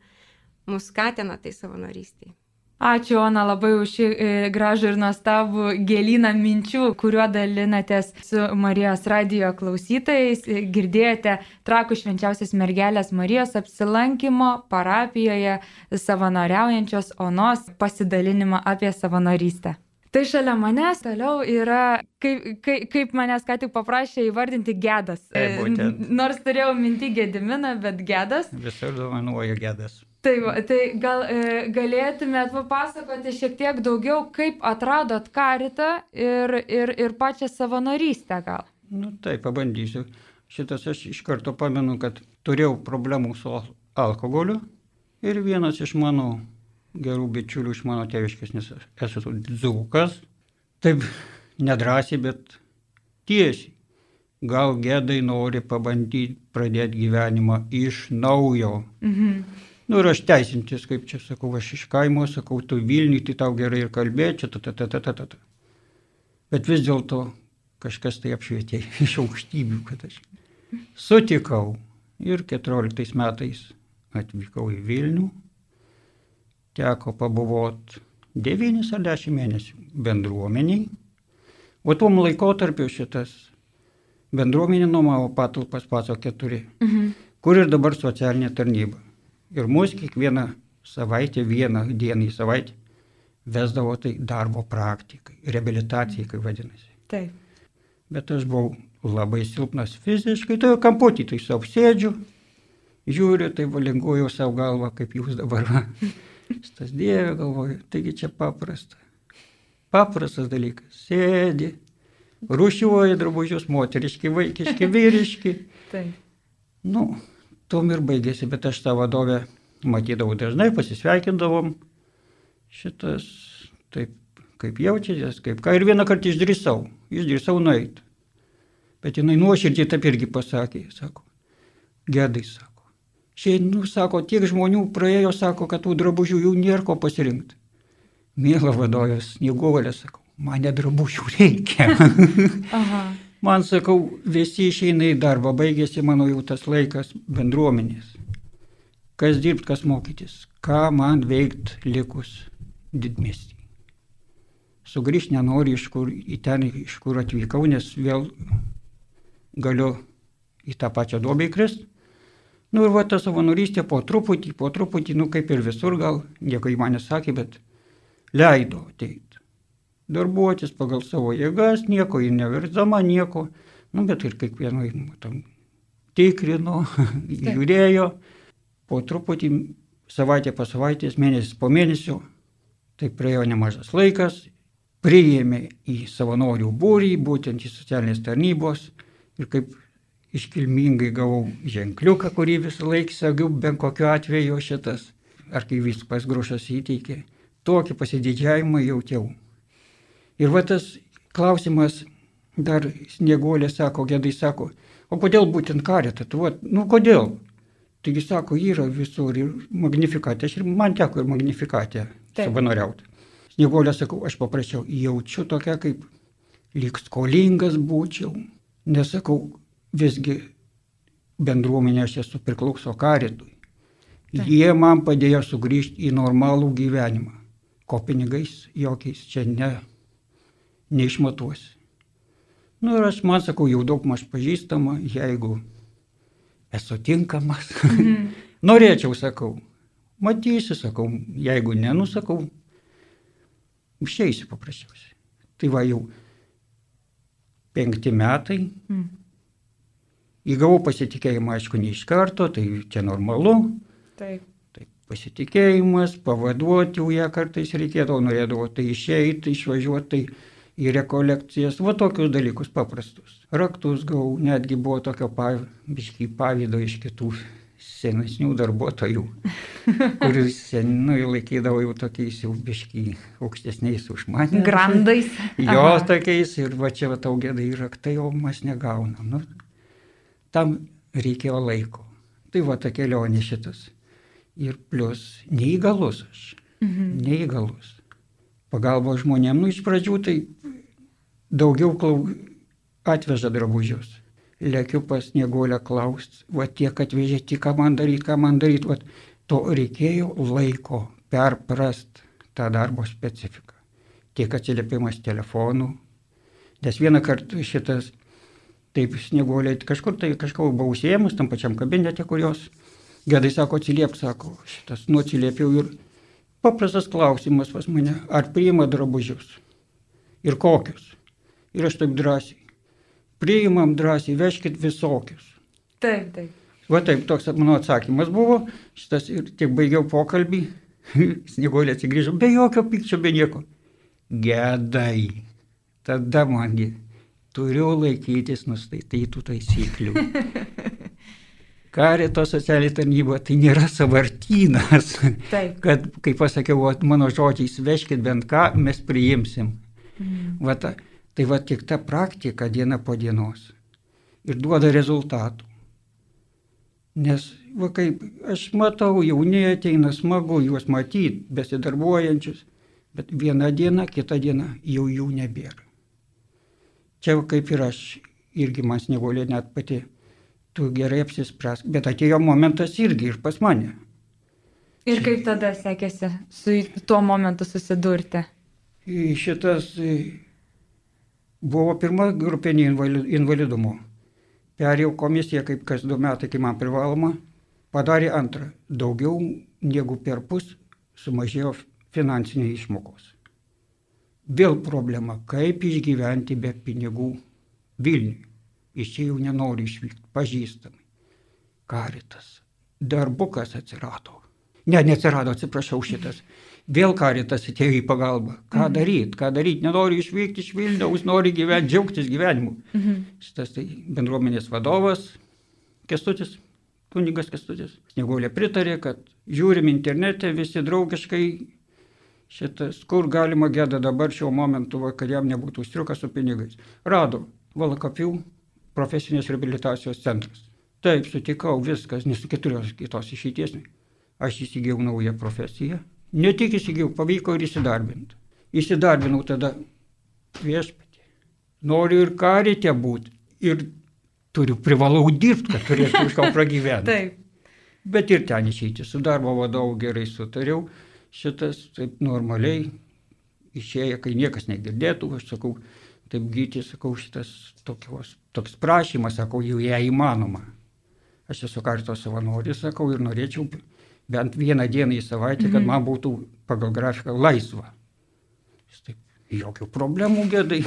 mus 0.69 0.89
skatina 0.93 1.37
tai 1.41 1.53
savanorystėje. 1.57 2.37
Ačiū, 2.79 3.17
Ona, 3.19 3.43
labai 3.43 3.73
už 3.75 3.91
šį 3.91 4.05
e, 4.07 4.27
gražų 4.55 4.93
ir 4.93 4.99
nuostabų 5.03 5.73
gėlyną 5.87 6.31
minčių, 6.39 6.93
kuriuo 7.01 7.25
dalinatės 7.35 8.13
su 8.23 8.45
Marijos 8.55 9.03
radio 9.11 9.51
klausytojais. 9.59 10.47
Girdėjote 10.47 11.41
trakų 11.67 11.99
švenčiausios 11.99 12.55
mergelės 12.55 13.11
Marijos 13.11 13.57
apsilankimo 13.59 14.53
parapijoje 14.71 15.59
savanoriaujančios 15.91 17.17
Onos 17.19 17.67
pasidalinimą 17.83 18.63
apie 18.63 18.95
savanorystę. 18.95 19.75
Tai 20.15 20.23
šalia 20.25 20.55
manęs 20.57 21.03
toliau 21.05 21.43
yra, 21.43 21.99
kaip, 22.23 22.63
kaip, 22.65 22.87
kaip 22.95 23.11
manęs 23.19 23.43
ką 23.45 23.59
tik 23.65 23.75
paprašė 23.75 24.29
įvardinti 24.31 24.77
gedas. 24.79 25.21
E, 25.35 25.59
būtent. 25.59 26.07
Nors 26.15 26.39
turėjau 26.47 26.71
minti 26.79 27.11
gediminą, 27.11 27.75
bet 27.83 28.07
gedas. 28.07 28.49
Visur 28.55 28.95
dovanuoju 28.97 29.59
gedas. 29.59 29.99
Tai, 30.21 30.35
va, 30.43 30.55
tai 30.67 30.81
gal 30.99 31.23
e, 31.31 31.43
galėtumėt 31.75 32.51
papasakoti 32.51 33.35
šiek 33.37 33.55
tiek 33.59 33.79
daugiau, 33.87 34.25
kaip 34.35 34.65
atradot 34.67 35.29
karitą 35.35 36.01
ir, 36.11 36.57
ir, 36.67 36.93
ir 36.99 37.15
pačią 37.21 37.47
savanorystę 37.53 38.41
gal? 38.47 38.67
Nu 38.91 39.13
tai, 39.23 39.37
pabandysiu. 39.43 40.09
Šitas 40.49 40.87
aš 40.91 41.05
iš 41.13 41.23
karto 41.23 41.53
pamenu, 41.55 41.99
kad 42.03 42.19
turėjau 42.47 42.79
problemų 42.83 43.35
su 43.37 43.53
alkoholiu 43.99 44.59
ir 45.23 45.43
vienas 45.45 45.79
iš 45.85 45.95
mano 46.01 46.39
gerų 46.99 47.29
bičiulių 47.37 47.75
iš 47.77 47.85
mano 47.87 48.07
tėviškės, 48.11 48.55
nes 48.57 48.71
esu 49.05 49.35
dzukas, 49.45 50.17
taip 50.83 51.05
nedrasiai, 51.63 52.21
bet 52.23 52.59
tiesiai. 53.29 53.75
Gal 54.39 54.77
gėdai 54.79 55.19
nori 55.27 55.59
pabandyti 55.67 56.37
pradėti 56.55 57.01
gyvenimą 57.01 57.65
iš 57.75 58.05
naujo. 58.15 58.85
Mhm. 59.03 59.41
Nu 59.89 60.03
ir 60.03 60.11
aš 60.11 60.21
teisintis, 60.29 60.85
kaip 60.89 61.07
čia 61.09 61.21
sakau, 61.23 61.55
aš 61.57 61.73
iš 61.79 61.85
kaimo, 61.89 62.27
sakau, 62.29 62.61
tu 62.61 62.77
Vilniui, 62.77 63.23
tai 63.25 63.39
tau 63.41 63.55
gerai 63.57 63.87
ir 63.87 63.93
kalbėti, 63.93 64.43
čia 64.43 64.51
ta 64.53 64.61
ta 64.61 64.75
ta 64.77 64.89
ta 64.93 65.01
ta 65.01 65.25
ta. 65.25 65.39
Bet 66.53 66.69
vis 66.69 66.85
dėlto 66.85 67.23
kažkas 67.81 68.21
tai 68.21 68.35
apšvietė 68.37 68.83
iš 69.07 69.19
aukštybių, 69.25 69.81
kad 69.89 70.05
aš 70.09 70.21
sutikau. 70.97 71.79
Ir 72.19 72.43
14 72.51 73.15
metais 73.15 73.61
atvykau 74.19 74.73
į 74.75 74.79
Vilnių, 74.83 75.29
teko 76.75 77.15
pabuvot 77.15 78.01
9 78.35 78.93
ar 78.93 79.05
10 79.07 79.37
mėnesių 79.39 79.85
bendruomeniai. 79.95 80.89
O 81.87 81.95
tuom 81.97 82.19
laikotarpiu 82.21 82.91
šitas 82.93 83.33
bendruomenė 84.35 84.91
nuomavo 84.91 85.31
patalpas 85.33 85.87
paso 85.89 86.19
keturi, 86.21 86.67
mhm. 86.83 87.13
kur 87.41 87.63
ir 87.63 87.71
dabar 87.73 87.97
socialinė 87.97 88.51
tarnyba. 88.53 88.99
Ir 89.57 89.69
mus 89.71 89.95
kiekvieną 89.97 90.49
savaitę, 90.85 91.45
vieną 91.45 91.87
dieną 91.97 92.29
į 92.29 92.35
savaitę 92.35 92.77
vesdavo 93.49 93.97
tai 93.97 94.17
darbo 94.19 94.63
praktikai, 94.63 95.39
reabilitacijai, 95.45 96.27
kaip 96.29 96.45
vadinasi. 96.45 96.91
Taip. 97.09 97.33
Bet 98.13 98.31
aš 98.33 98.45
buvau 98.49 98.75
labai 99.05 99.45
silpnas 99.49 99.95
fiziškai, 100.05 100.59
tai 100.61 100.75
kamputį 100.83 101.29
tai 101.33 101.41
savo 101.43 101.69
sėdžiu, 101.69 102.13
žiūriu, 103.09 103.51
tai 103.57 103.69
valinguoju 103.73 104.29
savo 104.33 104.57
galvą, 104.59 104.93
kaip 104.97 105.17
jūs 105.17 105.37
dabar. 105.39 105.69
Tas 106.79 106.93
dievė 106.93 107.35
galvoju, 107.37 107.79
taigi 107.93 108.15
čia 108.23 108.31
paprasta. 108.33 108.97
Paprastas 109.93 110.49
dalykas. 110.49 111.05
Sėdi, 111.09 111.75
rušiuoja 112.49 113.17
drabužius, 113.21 113.69
moteriški, 113.73 114.33
vaikiški, 114.33 114.89
vyriški. 114.93 115.55
Taip. 115.93 116.17
Nu, 116.89 117.11
tom 117.73 117.93
ir 117.93 118.03
baigėsi, 118.05 118.49
bet 118.51 118.67
aš 118.69 118.81
tą 118.85 118.95
vadovę 118.99 119.43
matydavau 119.85 120.37
dažnai, 120.39 120.71
pasisveikindavom. 120.75 121.75
Šitas, 122.69 123.25
taip, 123.95 124.13
kaip 124.61 124.81
jaučiatės, 124.83 125.41
kaip 125.45 125.63
ką. 125.65 125.75
Ir 125.77 125.87
vieną 125.89 126.07
kartą 126.09 126.33
išdrįsau, 126.33 126.87
išdrįsau 127.15 127.61
nueiti. 127.63 128.05
Bet 129.05 129.21
jinai 129.21 129.39
nuoširdžiai 129.39 129.89
taip 129.93 130.09
irgi 130.11 130.27
pasakė, 130.35 130.89
sako, 130.91 131.23
gedai, 132.11 132.43
sako. 132.43 132.89
Šiai, 133.39 133.61
nu, 133.63 133.85
sako, 133.87 134.25
tiek 134.27 134.43
žmonių 134.51 134.89
praėjo, 134.95 135.31
sako, 135.37 135.69
kad 135.71 135.85
tų 135.85 135.95
drabužių 136.01 136.43
jau 136.43 136.55
nėra 136.59 136.83
ko 136.87 136.99
pasirinkti. 136.99 137.55
Mėla 138.39 138.75
vadovės, 138.75 139.37
snieguolė, 139.37 139.95
sakau, 139.95 140.23
man 140.43 140.67
nedrabužių 140.67 141.31
reikia. 141.39 141.89
Man, 143.41 143.63
sakau, 143.63 144.19
visi 144.27 144.67
išeina 144.67 145.13
į 145.13 145.19
darbą, 145.23 145.53
baigėsi 145.55 146.03
mano 146.03 146.27
jau 146.27 146.41
tas 146.43 146.65
laikas 146.67 147.13
bendruomenės. 147.31 148.17
Kas 149.19 149.39
dirbt, 149.43 149.63
kas 149.67 149.85
mokytis, 149.87 150.49
ką 150.63 150.89
man 150.95 151.23
veikt 151.31 151.77
likus 151.87 152.33
didmestį. 152.91 153.55
Sugrįžti 154.89 155.37
nenoriu 155.37 155.77
iš 155.79 155.87
kur, 155.93 156.11
į 156.11 156.41
ten, 156.43 156.65
iš 156.67 156.97
kur 157.05 157.21
atvykau, 157.23 157.63
nes 157.71 157.93
vėl 157.95 158.27
galiu 159.55 159.93
į 160.67 160.75
tą 160.81 160.91
pačią 160.95 161.21
duobę 161.23 161.47
įkrist. 161.47 161.85
Nu 162.73 162.85
ir 162.85 162.93
va 162.93 163.05
ta 163.07 163.21
savanorystė 163.23 163.85
po 163.87 164.01
truputį, 164.03 164.55
po 164.59 164.73
truputį, 164.75 165.15
nu 165.15 165.29
kaip 165.33 165.51
ir 165.55 165.63
visur 165.65 165.95
gal, 166.01 166.25
nieko 166.41 166.73
į 166.73 166.79
mane 166.81 166.99
sakė, 167.01 167.37
bet 167.37 167.61
leido 168.35 168.83
ateiti. 168.91 169.28
Darbuotis 170.09 170.73
pagal 170.73 171.03
savo 171.05 171.35
jėgas, 171.37 171.85
nieko 171.89 172.23
į 172.25 172.31
neverzama, 172.33 173.03
nieko, 173.05 173.49
nu 173.93 174.05
bet 174.09 174.25
ir 174.25 174.39
kiekvienai 174.41 174.89
tam 175.21 175.43
tikrino, 176.17 176.83
žiūrėjo, 177.45 178.11
po 178.89 179.03
truputį, 179.05 179.51
savaitę 180.09 180.55
po 180.57 180.65
savaitės, 180.69 181.19
mėnesis 181.21 181.59
po 181.61 181.69
mėnesio, 181.73 182.23
tai 182.99 183.11
praėjo 183.15 183.45
nemažas 183.51 183.93
laikas, 183.95 184.47
priėmė 185.05 185.61
į 185.87 185.99
savanorių 186.11 186.73
būrį, 186.73 187.13
būtent 187.23 187.63
į 187.63 187.71
socialinės 187.71 188.25
tarnybos 188.27 188.89
ir 189.39 189.47
kaip 189.53 189.77
iškilmingai 190.35 191.11
gavau 191.15 191.45
ženkliuką, 191.65 192.33
kurį 192.37 192.59
visą 192.67 192.89
laiką 192.89 193.15
sagiau, 193.15 193.49
bent 193.49 193.81
kokiu 193.81 194.09
atveju 194.11 194.59
šitas, 194.65 195.13
ar 195.53 195.69
kai 195.69 195.79
viskas 195.85 196.27
grušas 196.29 196.67
įteikė, 196.75 197.23
tokį 197.69 197.97
pasididžiavimą 198.01 198.83
jautiau. 198.85 199.29
Ir 200.39 200.53
va 200.55 200.63
tas 200.63 200.93
klausimas, 201.35 202.05
dar 202.57 202.87
snieguolė 203.11 203.69
sako, 203.71 204.05
gedai 204.09 204.33
sako, 204.35 204.71
o 205.11 205.19
kodėl 205.19 205.47
būtent 205.51 205.83
karitą, 205.87 206.27
tu, 206.27 206.43
va, 206.45 206.53
nu 206.63 206.87
kodėl? 206.91 207.37
Taigi 208.03 208.23
sako, 208.23 208.57
yra 208.57 208.87
visur 208.87 209.37
ir 209.37 209.51
magnifikatė, 209.71 210.47
aš 210.47 210.61
ir 210.61 210.67
man 210.67 210.95
teko 210.99 211.23
ir 211.23 211.31
magnifikatė 211.31 212.07
savanoriauti. 212.39 213.07
Snieguolė 213.57 213.95
sakau, 213.95 214.23
aš 214.27 214.39
paprašiau, 214.39 214.85
jaučiu 214.87 215.45
tokia 215.51 215.75
kaip 215.83 216.05
lyg 216.79 216.99
skolingas 217.03 217.75
būčiau, 217.91 218.31
nesakau, 218.87 219.59
visgi 219.93 220.39
bendruomenė 221.39 222.05
aš 222.05 222.19
esu 222.23 222.41
priklauso 222.43 222.95
karitui. 222.99 223.55
Jie 224.33 224.73
man 224.77 225.03
padėjo 225.07 225.41
sugrįžti 225.47 226.09
į 226.09 226.13
normalų 226.13 226.73
gyvenimą. 226.77 227.33
Ko 227.89 228.03
pinigais 228.05 228.67
jokiais 228.77 229.23
čia 229.31 229.47
ne, 229.49 229.71
neišmatuosi. 230.91 231.75
Na 232.81 232.93
nu, 232.93 232.99
ir 232.99 233.09
aš 233.09 233.23
man 233.27 233.43
sakau, 233.43 233.67
jau 233.71 233.83
daug 233.87 234.05
maž 234.07 234.23
pažįstama, 234.31 234.99
jeigu 235.03 235.59
esu 236.73 236.99
tinkamas. 237.03 237.73
Mhm. 237.85 238.29
Norėčiau, 238.69 239.15
sakau, 239.15 239.53
matysi, 240.23 240.75
sakau, 240.75 241.07
jeigu 241.35 241.75
nenusakau, 241.79 242.41
išeisiu 244.03 244.49
paprasčiausiai. 244.51 245.15
Tai 245.59 245.71
va 245.75 245.85
jau 245.87 246.03
penkti 247.75 248.15
metai. 248.15 248.61
Mhm 248.89 249.19
Įgavau 250.49 250.79
pasitikėjimą, 250.81 251.59
aišku, 251.59 251.77
ne 251.81 251.91
iš 251.93 252.07
karto, 252.09 252.47
tai 252.49 252.65
čia 252.89 253.03
normalu. 253.05 253.55
Taip. 254.17 254.45
Tai 254.73 254.87
pasitikėjimas, 255.11 256.15
pavaduoti 256.25 257.03
jau 257.03 257.09
ją 257.13 257.27
kartais 257.35 257.75
reikėdavo, 257.77 258.23
norėdavo 258.25 258.69
tai 258.73 258.87
išeiti, 258.95 259.53
išvažiuoti 259.53 260.09
tai 260.15 260.23
į 260.79 260.93
rekolekcijas, 260.95 261.81
va 261.83 261.95
tokius 261.99 262.31
dalykus 262.31 262.71
paprastus. 262.71 263.41
Raktus 263.51 264.05
gavau, 264.07 264.37
netgi 264.39 264.79
buvo 264.79 265.01
tokio 265.03 265.31
pavydo 265.35 266.83
iš 266.85 266.99
kitų 267.03 267.33
senesnių 267.79 268.53
darbuotojų, 268.59 269.23
kuris 270.23 270.59
senui 270.71 271.21
laikydavo 271.27 271.83
jau 271.83 271.95
tokiais 271.99 272.41
jau 272.45 272.53
biškai 272.53 273.17
aukštesniais 273.43 274.09
už 274.15 274.27
mane. 274.35 274.63
Grandais. 274.69 275.31
Jos 275.59 276.07
tokiais 276.09 276.55
ir 276.59 276.75
va 276.79 276.91
čia 276.95 277.11
va 277.13 277.19
tau 277.23 277.39
gėdai 277.41 277.71
raktai, 277.79 278.17
o 278.23 278.31
mes 278.35 278.63
negaunam. 278.67 279.31
Nu, 279.35 279.43
tam 280.55 280.79
reikėjo 281.15 281.63
laiko. 281.63 282.07
Tai 282.55 282.65
va 282.65 282.79
ta 282.81 282.91
kelionė 282.95 283.43
šitas. 283.45 283.89
Ir 284.59 284.79
plus 284.91 285.45
neįgalus 285.51 286.25
aš. 286.31 286.45
Mhm. 286.83 287.15
Neįgalus. 287.23 287.98
Pagalba 288.73 289.17
žmonėm, 289.21 289.61
nu 289.63 289.71
iš 289.73 289.81
pradžių 289.87 290.17
tai 290.25 290.37
daugiau 291.51 291.95
klau... 291.97 292.29
atveža 293.09 293.49
drabužius. 293.49 294.11
Lėkiu 294.61 295.01
pas 295.07 295.31
negolę 295.39 295.79
klaust, 295.81 296.43
va 296.53 296.67
tiek 296.67 296.93
atvežė, 297.01 297.39
tik 297.41 297.63
ką 297.65 297.77
man 297.79 297.97
daryti, 297.97 298.27
ką 298.27 298.37
man 298.37 298.59
daryti, 298.59 298.91
va 298.91 298.99
to 299.49 299.63
reikėjo 299.73 300.35
laiko 300.51 301.07
perprast 301.31 302.25
tą 302.59 302.69
darbo 302.75 303.07
specifiką. 303.07 303.77
Tiek 304.35 304.55
atsiliepimas 304.55 305.23
telefonu, 305.25 305.93
nes 306.83 307.01
vieną 307.01 307.23
kartą 307.25 307.63
šitas 307.65 308.13
Taip, 308.97 309.15
snieguoliai 309.21 309.77
kažkur 309.87 310.17
tai 310.19 310.33
kažką 310.35 310.73
buvau 310.73 310.95
užsiemus 310.95 311.37
tam 311.39 311.47
pačiam 311.47 311.77
kabinete, 311.79 312.25
kurios 312.25 312.65
gedai 313.29 313.51
sako, 313.53 313.79
atsiliep, 313.79 314.17
sako, 314.17 314.55
šitas 314.67 315.05
nuatsiliepiau 315.13 315.75
ir 315.79 315.91
paprastas 316.65 317.09
klausimas 317.11 317.73
pas 317.73 317.89
mane, 317.89 318.15
ar 318.29 318.53
priima 318.55 318.87
drabužius 318.87 319.57
ir 320.47 320.59
kokius. 320.61 321.15
Ir 321.77 321.87
aš 321.87 321.99
taip 322.01 322.15
drąsiai. 322.19 322.59
Priimam 323.39 323.95
drąsiai, 323.97 324.37
veškit 324.39 324.79
visokius. 324.83 325.45
Taip, 326.03 326.33
taip. 326.35 326.55
Va 326.89 327.03
taip, 327.05 327.27
toks 327.29 327.47
mano 327.53 327.77
atsakymas 327.77 328.31
buvo, 328.33 328.63
šitas 328.97 329.29
ir 329.29 329.51
tik 329.59 329.75
baigiau 329.77 330.07
pokalbį, 330.09 330.63
snieguolė 331.53 331.95
atsigrįžo, 331.99 332.33
be 332.41 332.49
jokio 332.55 332.87
pykčio, 332.89 333.21
be 333.21 333.35
nieko. 333.37 333.63
Gedai. 334.29 335.45
Tada 336.09 336.47
mangi 336.49 336.95
turiu 337.53 337.93
laikytis 338.01 338.65
nustatytų 338.71 339.45
taisyklių. 339.51 340.15
Karito 341.99 342.45
socialinė 342.47 342.95
tarnyba 342.95 343.41
tai 343.43 343.57
nėra 343.59 343.89
savartynas, 343.91 345.17
Taip. 345.51 345.81
kad, 345.83 346.05
kaip 346.23 346.39
pasakiau, 346.39 346.85
va, 346.85 346.93
mano 347.03 347.27
žodžiais, 347.27 347.75
veškit 347.83 348.23
bent 348.23 348.47
ką, 348.51 348.69
mes 348.79 349.01
priimsim. 349.03 349.73
Mm. 350.21 350.61
Va, 350.63 350.77
ta, 350.79 350.93
tai 351.35 351.47
va 351.51 351.59
tik 351.59 351.83
ta 351.91 351.99
praktika 351.99 352.69
diena 352.71 353.01
po 353.03 353.17
dienos 353.19 353.73
ir 354.47 354.61
duoda 354.63 354.93
rezultatų. 354.95 355.67
Nes, 357.19 357.49
va 357.75 357.89
kaip 357.95 358.23
aš 358.47 358.69
matau, 358.79 359.25
jauni 359.27 359.65
ateina 359.73 360.13
smagu 360.15 360.61
juos 360.63 360.87
matyti, 360.87 361.43
besidarbuojančius, 361.51 362.63
bet 363.19 363.33
vieną 363.43 363.73
dieną, 363.75 364.07
kitą 364.07 364.39
dieną 364.39 364.69
jau 364.87 365.09
jų 365.11 365.27
nebėra. 365.41 365.83
Čia 367.19 367.41
kaip 367.51 367.75
ir 367.75 367.83
aš, 367.89 367.99
irgi 368.55 368.87
man 368.87 369.03
snieguolė 369.03 369.49
net 369.51 369.73
pati, 369.75 370.05
tu 370.79 370.93
gerai 370.95 371.25
apsispręs, 371.25 371.83
bet 371.91 372.07
atėjo 372.07 372.39
momentas 372.39 372.95
irgi 373.03 373.33
ir 373.33 373.41
pas 373.43 373.59
mane. 373.65 373.97
Ir 375.09 375.23
kaip 375.25 375.43
tada 375.47 375.73
sekėsi 375.75 376.29
su 376.53 376.77
tuo 377.09 377.19
momentu 377.25 377.67
susidurti? 377.67 378.45
Šitas 379.43 379.89
buvo 381.61 381.97
pirma 381.99 382.29
grupinė 382.37 382.87
invalidumo. 383.41 383.97
Perėjau 384.79 385.15
komisiją 385.19 385.65
kaip 385.67 385.83
kas 385.89 386.05
du 386.07 386.19
metai, 386.23 386.51
kai 386.53 386.61
man 386.63 386.79
privaloma, 386.79 387.33
padarė 387.91 388.29
antrą. 388.39 388.69
Daugiau 388.87 389.41
negu 389.83 390.19
per 390.23 390.45
pus 390.47 390.77
sumažėjo 391.19 391.73
finansinės 392.15 392.85
išmokos. 392.85 393.33
Vėl 394.49 394.79
problema, 394.85 395.41
kaip 395.51 395.83
išgyventi 395.85 396.55
be 396.57 396.71
pinigų 396.85 397.33
Vilniui. 397.99 398.48
Iš 398.95 399.15
čia 399.15 399.27
jau 399.29 399.39
nenoriu 399.39 399.85
išvykti, 399.87 400.23
pažįstamai. 400.35 401.03
Karitas. 401.89 402.61
Darbukas 403.01 403.75
atsirado. 403.79 404.43
Ne, 404.89 405.03
neatsirado, 405.05 405.53
atsiprašau 405.53 406.01
šitas. 406.05 406.43
Vėl 406.89 407.13
karitas 407.17 407.67
atėjo 407.69 407.99
į 407.99 408.07
pagalbą. 408.09 408.55
Ką 408.73 408.87
Mhm. 408.89 408.93
daryti, 408.95 409.37
ką 409.39 409.51
daryti, 409.53 409.83
nenori 409.83 410.19
išvykti 410.19 410.59
iš 410.65 410.73
Vilniaus, 410.75 411.25
nori 411.25 411.53
gyventi, 411.53 411.89
džiaugtis 411.93 412.29
gyvenimu. 412.29 412.77
Mhm. 412.95 413.15
Šitas 413.41 413.75
tai 413.75 413.85
bendruomenės 413.85 414.69
vadovas, 414.71 415.37
Kestutis, 416.09 416.57
kunigas 417.13 417.51
Kestutis. 417.51 417.99
Snieguolė 418.15 418.49
pritarė, 418.49 418.99
kad 419.01 419.19
žiūrim 419.47 419.89
internete 419.91 420.51
visi 420.57 420.81
draugiškai 420.83 421.67
šitas, 422.49 423.05
kur 423.05 423.29
galima 423.29 423.69
gėda 423.69 424.01
dabar 424.01 424.31
šiuo 424.31 424.51
momentu, 424.51 425.13
kad 425.17 425.29
jam 425.29 425.47
nebūtų 425.47 425.85
striukas 425.85 426.19
su 426.21 426.29
pinigais. 426.29 426.77
Rado 427.05 427.47
Valakapių 427.77 428.43
profesinės 428.99 429.49
rehabilitacijos 429.53 430.21
centras. 430.25 430.67
Taip, 431.05 431.29
sutikau 431.31 431.79
viskas, 431.85 432.27
nes 432.27 432.43
keturios 432.51 432.91
kitos 432.99 433.31
išeities. 433.35 433.77
Aš 434.43 434.63
įsigijau 434.67 434.99
naują 435.03 435.35
profesiją. 435.39 436.01
Ne 436.39 436.53
tik 436.59 436.75
įsigijau, 436.79 437.11
pavyko 437.15 437.55
ir 437.57 437.65
įsidarbinti. 437.67 438.37
Įsidarbinau 438.79 439.45
tada 439.47 439.73
viešpatį. 440.63 441.23
Noriu 441.89 442.21
ir 442.27 442.35
karite 442.39 442.93
būti. 442.95 443.33
Ir 443.65 443.87
turiu, 444.55 444.77
privalau 444.83 445.25
dirbti, 445.31 445.73
kad 445.73 445.87
turėčiau 445.89 446.29
iš 446.29 446.37
ką 446.37 446.51
pragyventi. 446.57 447.11
Taip. 447.11 447.39
Bet 448.09 448.31
ir 448.35 448.45
ten 448.49 448.71
išeiti. 448.71 449.07
Su 449.07 449.21
darbo 449.25 449.55
vadovu 449.59 449.97
gerai 450.01 450.27
sutariau. 450.27 450.87
Šitas 451.35 451.89
taip 451.97 452.23
normaliai 452.25 452.87
išėjo, 453.79 454.19
kai 454.25 454.35
niekas 454.39 454.69
negirdėtų. 454.71 455.35
Aš 455.39 455.51
sakau, 455.53 455.77
taip 456.33 456.49
gyti, 456.53 456.83
sakau, 456.85 457.15
šitas 457.19 457.51
tokios, 457.87 458.37
toks 458.57 458.77
prašymas, 458.81 459.39
sakau, 459.41 459.63
jau 459.65 459.81
ją 459.83 460.01
įmanoma. 460.09 460.65
Aš 461.49 461.65
esu 461.71 461.83
karto 461.85 462.17
savanoris, 462.19 462.83
sakau, 462.85 463.09
ir 463.13 463.23
norėčiau 463.25 463.65
bent 464.29 464.59
vieną 464.61 464.85
dieną 464.93 465.17
į 465.17 465.23
savaitę, 465.25 465.71
kad 465.73 465.85
man 465.85 466.05
būtų 466.05 466.35
pagal 466.69 466.93
grafiką 466.93 467.33
laisva. 467.33 467.89
Jis 468.89 469.01
taip, 469.07 469.21
jokių 469.53 469.89
problemų 469.93 470.49
gėdai. 470.53 470.83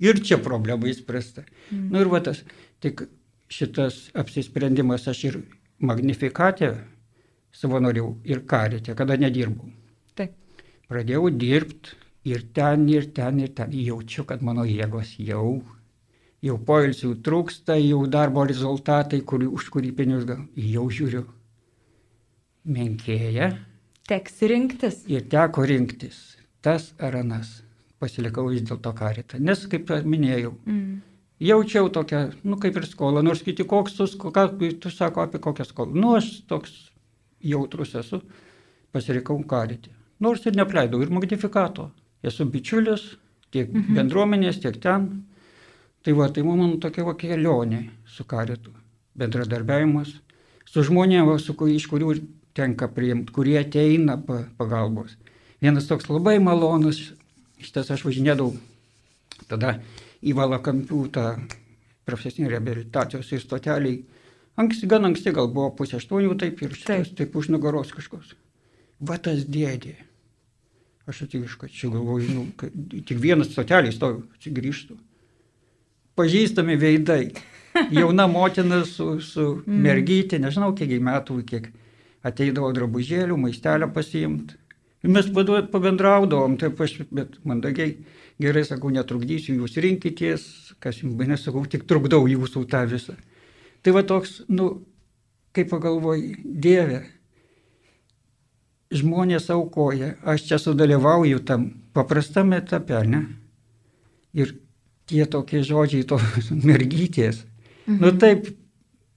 Ir 0.00 0.20
čia 0.20 0.36
problema 0.40 0.88
įspręsta. 0.90 1.46
Mm. 1.70 1.84
Na 1.88 1.98
nu, 1.98 2.02
ir 2.04 2.10
va 2.12 2.20
tas, 2.24 2.42
tik 2.84 3.06
šitas 3.52 4.10
apsisprendimas 4.16 5.06
aš 5.08 5.22
ir 5.30 5.38
magnifikatė 5.80 6.74
savanoriau 7.56 8.16
ir 8.28 8.42
karite, 8.48 8.92
kada 8.96 9.16
nedirbau. 9.20 9.70
Taip. 10.16 10.34
Pradėjau 10.90 11.30
dirbti 11.32 11.96
ir 12.26 12.42
ten, 12.56 12.88
ir 12.90 13.08
ten, 13.16 13.38
ir 13.44 13.52
ten. 13.56 13.72
Jaučiu, 13.72 14.24
kad 14.28 14.42
mano 14.42 14.64
jėgos 14.66 15.14
jau, 15.22 15.62
jau 16.42 16.56
poilsių 16.68 17.14
trūksta, 17.26 17.76
jau 17.80 18.02
darbo 18.10 18.44
rezultatai, 18.48 19.22
kur, 19.22 19.44
už 19.46 19.70
kurį 19.74 19.92
pinigus 19.98 20.26
gal, 20.28 20.42
jau 20.58 20.86
žiūriu. 20.90 21.24
Menkėja 22.66 23.52
Teks 24.08 24.40
rinktis. 24.50 25.02
ir 25.10 25.26
teko 25.30 25.64
rinktis 25.66 26.36
tas 26.62 26.92
ar 26.98 27.14
anas. 27.22 27.62
Pasilikau 28.02 28.48
vis 28.50 28.60
dėlto 28.66 28.90
karitą. 28.94 29.38
Nes, 29.40 29.62
kaip 29.70 29.88
minėjau, 30.04 30.52
Mm. 30.66 31.00
jaučiau 31.40 31.88
tokią, 31.88 32.34
nu 32.44 32.56
kaip 32.60 32.76
ir 32.76 32.82
skolą, 32.82 33.22
nors 33.22 33.40
kiti 33.42 33.64
koks 33.64 33.94
tu, 33.96 34.04
ką 34.04 34.80
tu 34.80 34.90
sako 34.90 35.22
apie 35.22 35.38
kokią 35.38 35.64
skolą. 35.64 35.94
Nu 35.94 36.16
aš 36.16 36.42
toks 36.48 36.90
jautrus 37.40 37.94
esu, 37.94 38.20
pasirinkau 38.92 39.38
karitį. 39.46 39.88
Nors 40.20 40.44
ir 40.46 40.52
nepleidau 40.52 41.00
ir 41.02 41.08
magnifikato. 41.08 41.90
Esu 42.24 42.46
bičiulis 42.50 43.16
tiek 43.54 43.70
mhm. 43.72 43.96
bendruomenės, 43.98 44.60
tiek 44.62 44.78
ten. 44.82 45.08
Tai 46.06 46.14
va, 46.14 46.28
tai 46.30 46.44
mano 46.46 46.76
tokia 46.78 47.04
va 47.06 47.16
kelionė 47.18 47.82
su 48.06 48.24
karitu. 48.28 48.70
Bendradarbiavimas 49.18 50.12
su 50.68 50.84
žmonėmis, 50.86 51.48
iš 51.74 51.86
kurių 51.90 52.14
tenka 52.56 52.88
priimti, 52.92 53.32
kurie 53.34 53.58
ateina 53.60 54.16
pa, 54.20 54.44
pagalbos. 54.58 55.16
Vienas 55.62 55.88
toks 55.88 56.08
labai 56.10 56.36
malonus, 56.42 57.00
šitas 57.58 57.90
aš 57.94 58.04
važinėdavau 58.06 58.54
tada 59.50 59.76
į 60.24 60.34
Valakampių 60.36 61.00
tą 61.14 61.26
profesinį 62.06 62.52
rehabilitacijos 62.52 63.32
ir 63.32 63.42
stoteliai. 63.42 64.00
Anksti, 64.56 64.88
gan 64.88 65.08
anksti, 65.08 65.34
gal 65.36 65.50
buvo 65.52 65.72
pusė 65.76 65.98
aštuonių, 65.98 66.36
taip 66.40 66.62
ir 66.64 66.72
šitas, 66.72 67.10
taip. 67.10 67.16
taip 67.18 67.36
už 67.36 67.50
nugaros 67.52 67.92
kažkoks. 67.92 68.32
Va 69.04 69.18
tas 69.20 69.44
dėdė. 69.44 69.96
Aš 71.06 71.22
ativiškai 71.28 71.68
čia 71.70 71.90
galvoju, 71.92 72.30
nu, 72.34 72.46
kad 72.58 72.72
tik 73.06 73.20
vienas 73.22 73.52
stotelį 73.52 73.92
stovi, 73.94 74.24
atsigrįžtų. 74.34 74.96
Pažįstami 76.18 76.74
veidai. 76.80 77.28
Jauna 77.92 78.24
motina 78.26 78.80
su, 78.88 79.20
su 79.20 79.46
mergytė, 79.68 80.40
nežinau 80.42 80.72
kiek 80.74 80.96
metų, 81.04 81.36
kiek 81.46 81.68
ateidavo 82.26 82.72
drabužėlių, 82.74 83.36
maistelio 83.38 83.90
pasiimti. 83.94 84.56
Ir 85.04 85.12
mes 85.12 85.28
pabendraudavom, 85.30 86.56
taip 86.58 86.80
aš, 86.82 86.96
bet 87.14 87.36
mandagiai, 87.46 87.92
gerai 88.42 88.64
sakau, 88.66 88.90
netrukdysiu, 88.90 89.54
jūs 89.60 89.76
rinkitės, 89.84 90.46
kas 90.82 91.02
jums 91.02 91.14
bainė, 91.18 91.36
sakau, 91.38 91.62
tik 91.70 91.84
trukdau 91.86 92.24
jūsų 92.26 92.64
tą 92.72 92.82
visą. 92.90 93.14
Tai 93.84 93.94
va 93.94 94.02
toks, 94.08 94.40
nu, 94.50 94.70
kaip 95.54 95.70
pagalvoju, 95.70 96.40
Dieve, 96.42 97.04
žmonės 98.94 99.50
aukoja, 99.54 100.14
aš 100.22 100.46
čia 100.48 100.60
sudalyvauju 100.62 101.42
tam 101.46 101.70
paprastam 101.96 102.54
etape, 102.56 103.00
ne? 103.08 103.24
Ir 104.36 104.54
tie 105.10 105.26
tokie 105.30 105.62
žodžiai, 105.66 106.06
tos 106.06 106.22
mergytės, 106.68 107.44
mhm. 107.86 108.00
nu 108.02 108.12
taip 108.20 108.50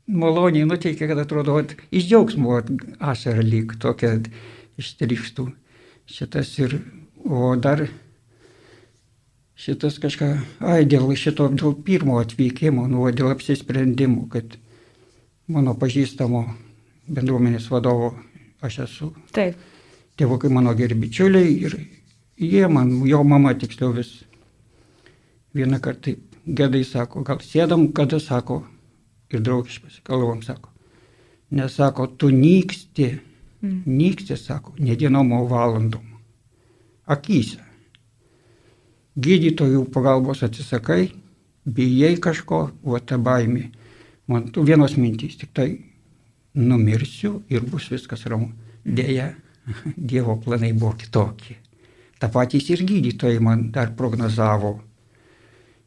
maloniai 0.10 0.66
nuteikia, 0.66 1.08
kad 1.12 1.22
atrodo, 1.22 1.60
vat, 1.60 1.76
iš 1.94 2.10
džiaugsmo 2.10 2.62
ašara 3.00 3.46
lyg 3.46 3.76
tokia 3.82 4.16
ištrištų 4.80 5.46
šitas 6.10 6.56
ir, 6.58 6.80
o 7.30 7.54
dar 7.62 7.84
šitas 9.60 10.00
kažką, 10.02 10.30
ai, 10.66 10.86
dėl 10.90 11.12
šito, 11.20 11.50
dėl 11.54 11.76
pirmo 11.86 12.18
atvykimo, 12.24 12.88
nu, 12.90 13.06
dėl 13.14 13.30
apsisprendimų, 13.36 14.26
kad 14.34 14.58
mano 15.52 15.76
pažįstamo 15.78 16.46
bendruomenės 17.10 17.70
vadovo 17.70 18.16
aš 18.62 18.80
esu 18.86 19.14
Taip. 19.36 19.56
tėvukai 20.18 20.52
mano 20.52 20.74
geri 20.76 20.96
bičiuliai 20.96 21.54
ir 21.66 21.78
jie 22.40 22.68
man, 22.68 22.92
jo 23.08 23.24
mama 23.24 23.54
tiksliau 23.54 23.94
vis 23.96 24.24
vieną 25.56 25.80
kartą 25.82 26.16
gedai 26.46 26.84
sako, 26.84 27.24
gal 27.24 27.40
sėdam, 27.44 27.90
kada 27.94 28.20
sako, 28.20 28.64
ir 29.30 29.42
draugiškai 29.46 29.90
pasikalbam, 29.90 30.42
sako, 30.44 30.70
nesako, 31.52 32.08
tu 32.08 32.30
nyksti, 32.30 33.20
Mm. 33.62 33.82
nyksti, 33.86 34.38
sako, 34.38 34.72
ne 34.80 34.96
dienom, 34.96 35.32
o 35.36 35.46
valandom, 35.46 36.06
akise. 37.06 37.60
Gydytojų 39.20 39.82
pagalbos 39.92 40.44
atsisakai, 40.48 41.10
bijai 41.68 42.16
kažko, 42.24 42.72
o 42.84 43.00
ta 43.00 43.18
baimė. 43.18 43.66
Man 44.28 44.48
tu 44.52 44.64
vienos 44.64 44.96
mintys, 44.96 45.36
tik 45.36 45.52
tai 45.54 45.68
numirsiu 46.56 47.44
ir 47.50 47.66
bus 47.66 47.90
viskas 47.92 48.26
ramu. 48.26 48.52
Deja, 48.84 49.34
Dievo 49.96 50.40
planai 50.42 50.72
buvo 50.74 50.96
kitokie. 50.98 51.58
Ta 52.20 52.28
patys 52.34 52.70
ir 52.74 52.82
gydytojai 52.84 53.40
man 53.44 53.70
dar 53.72 53.94
prognozavo 53.96 54.80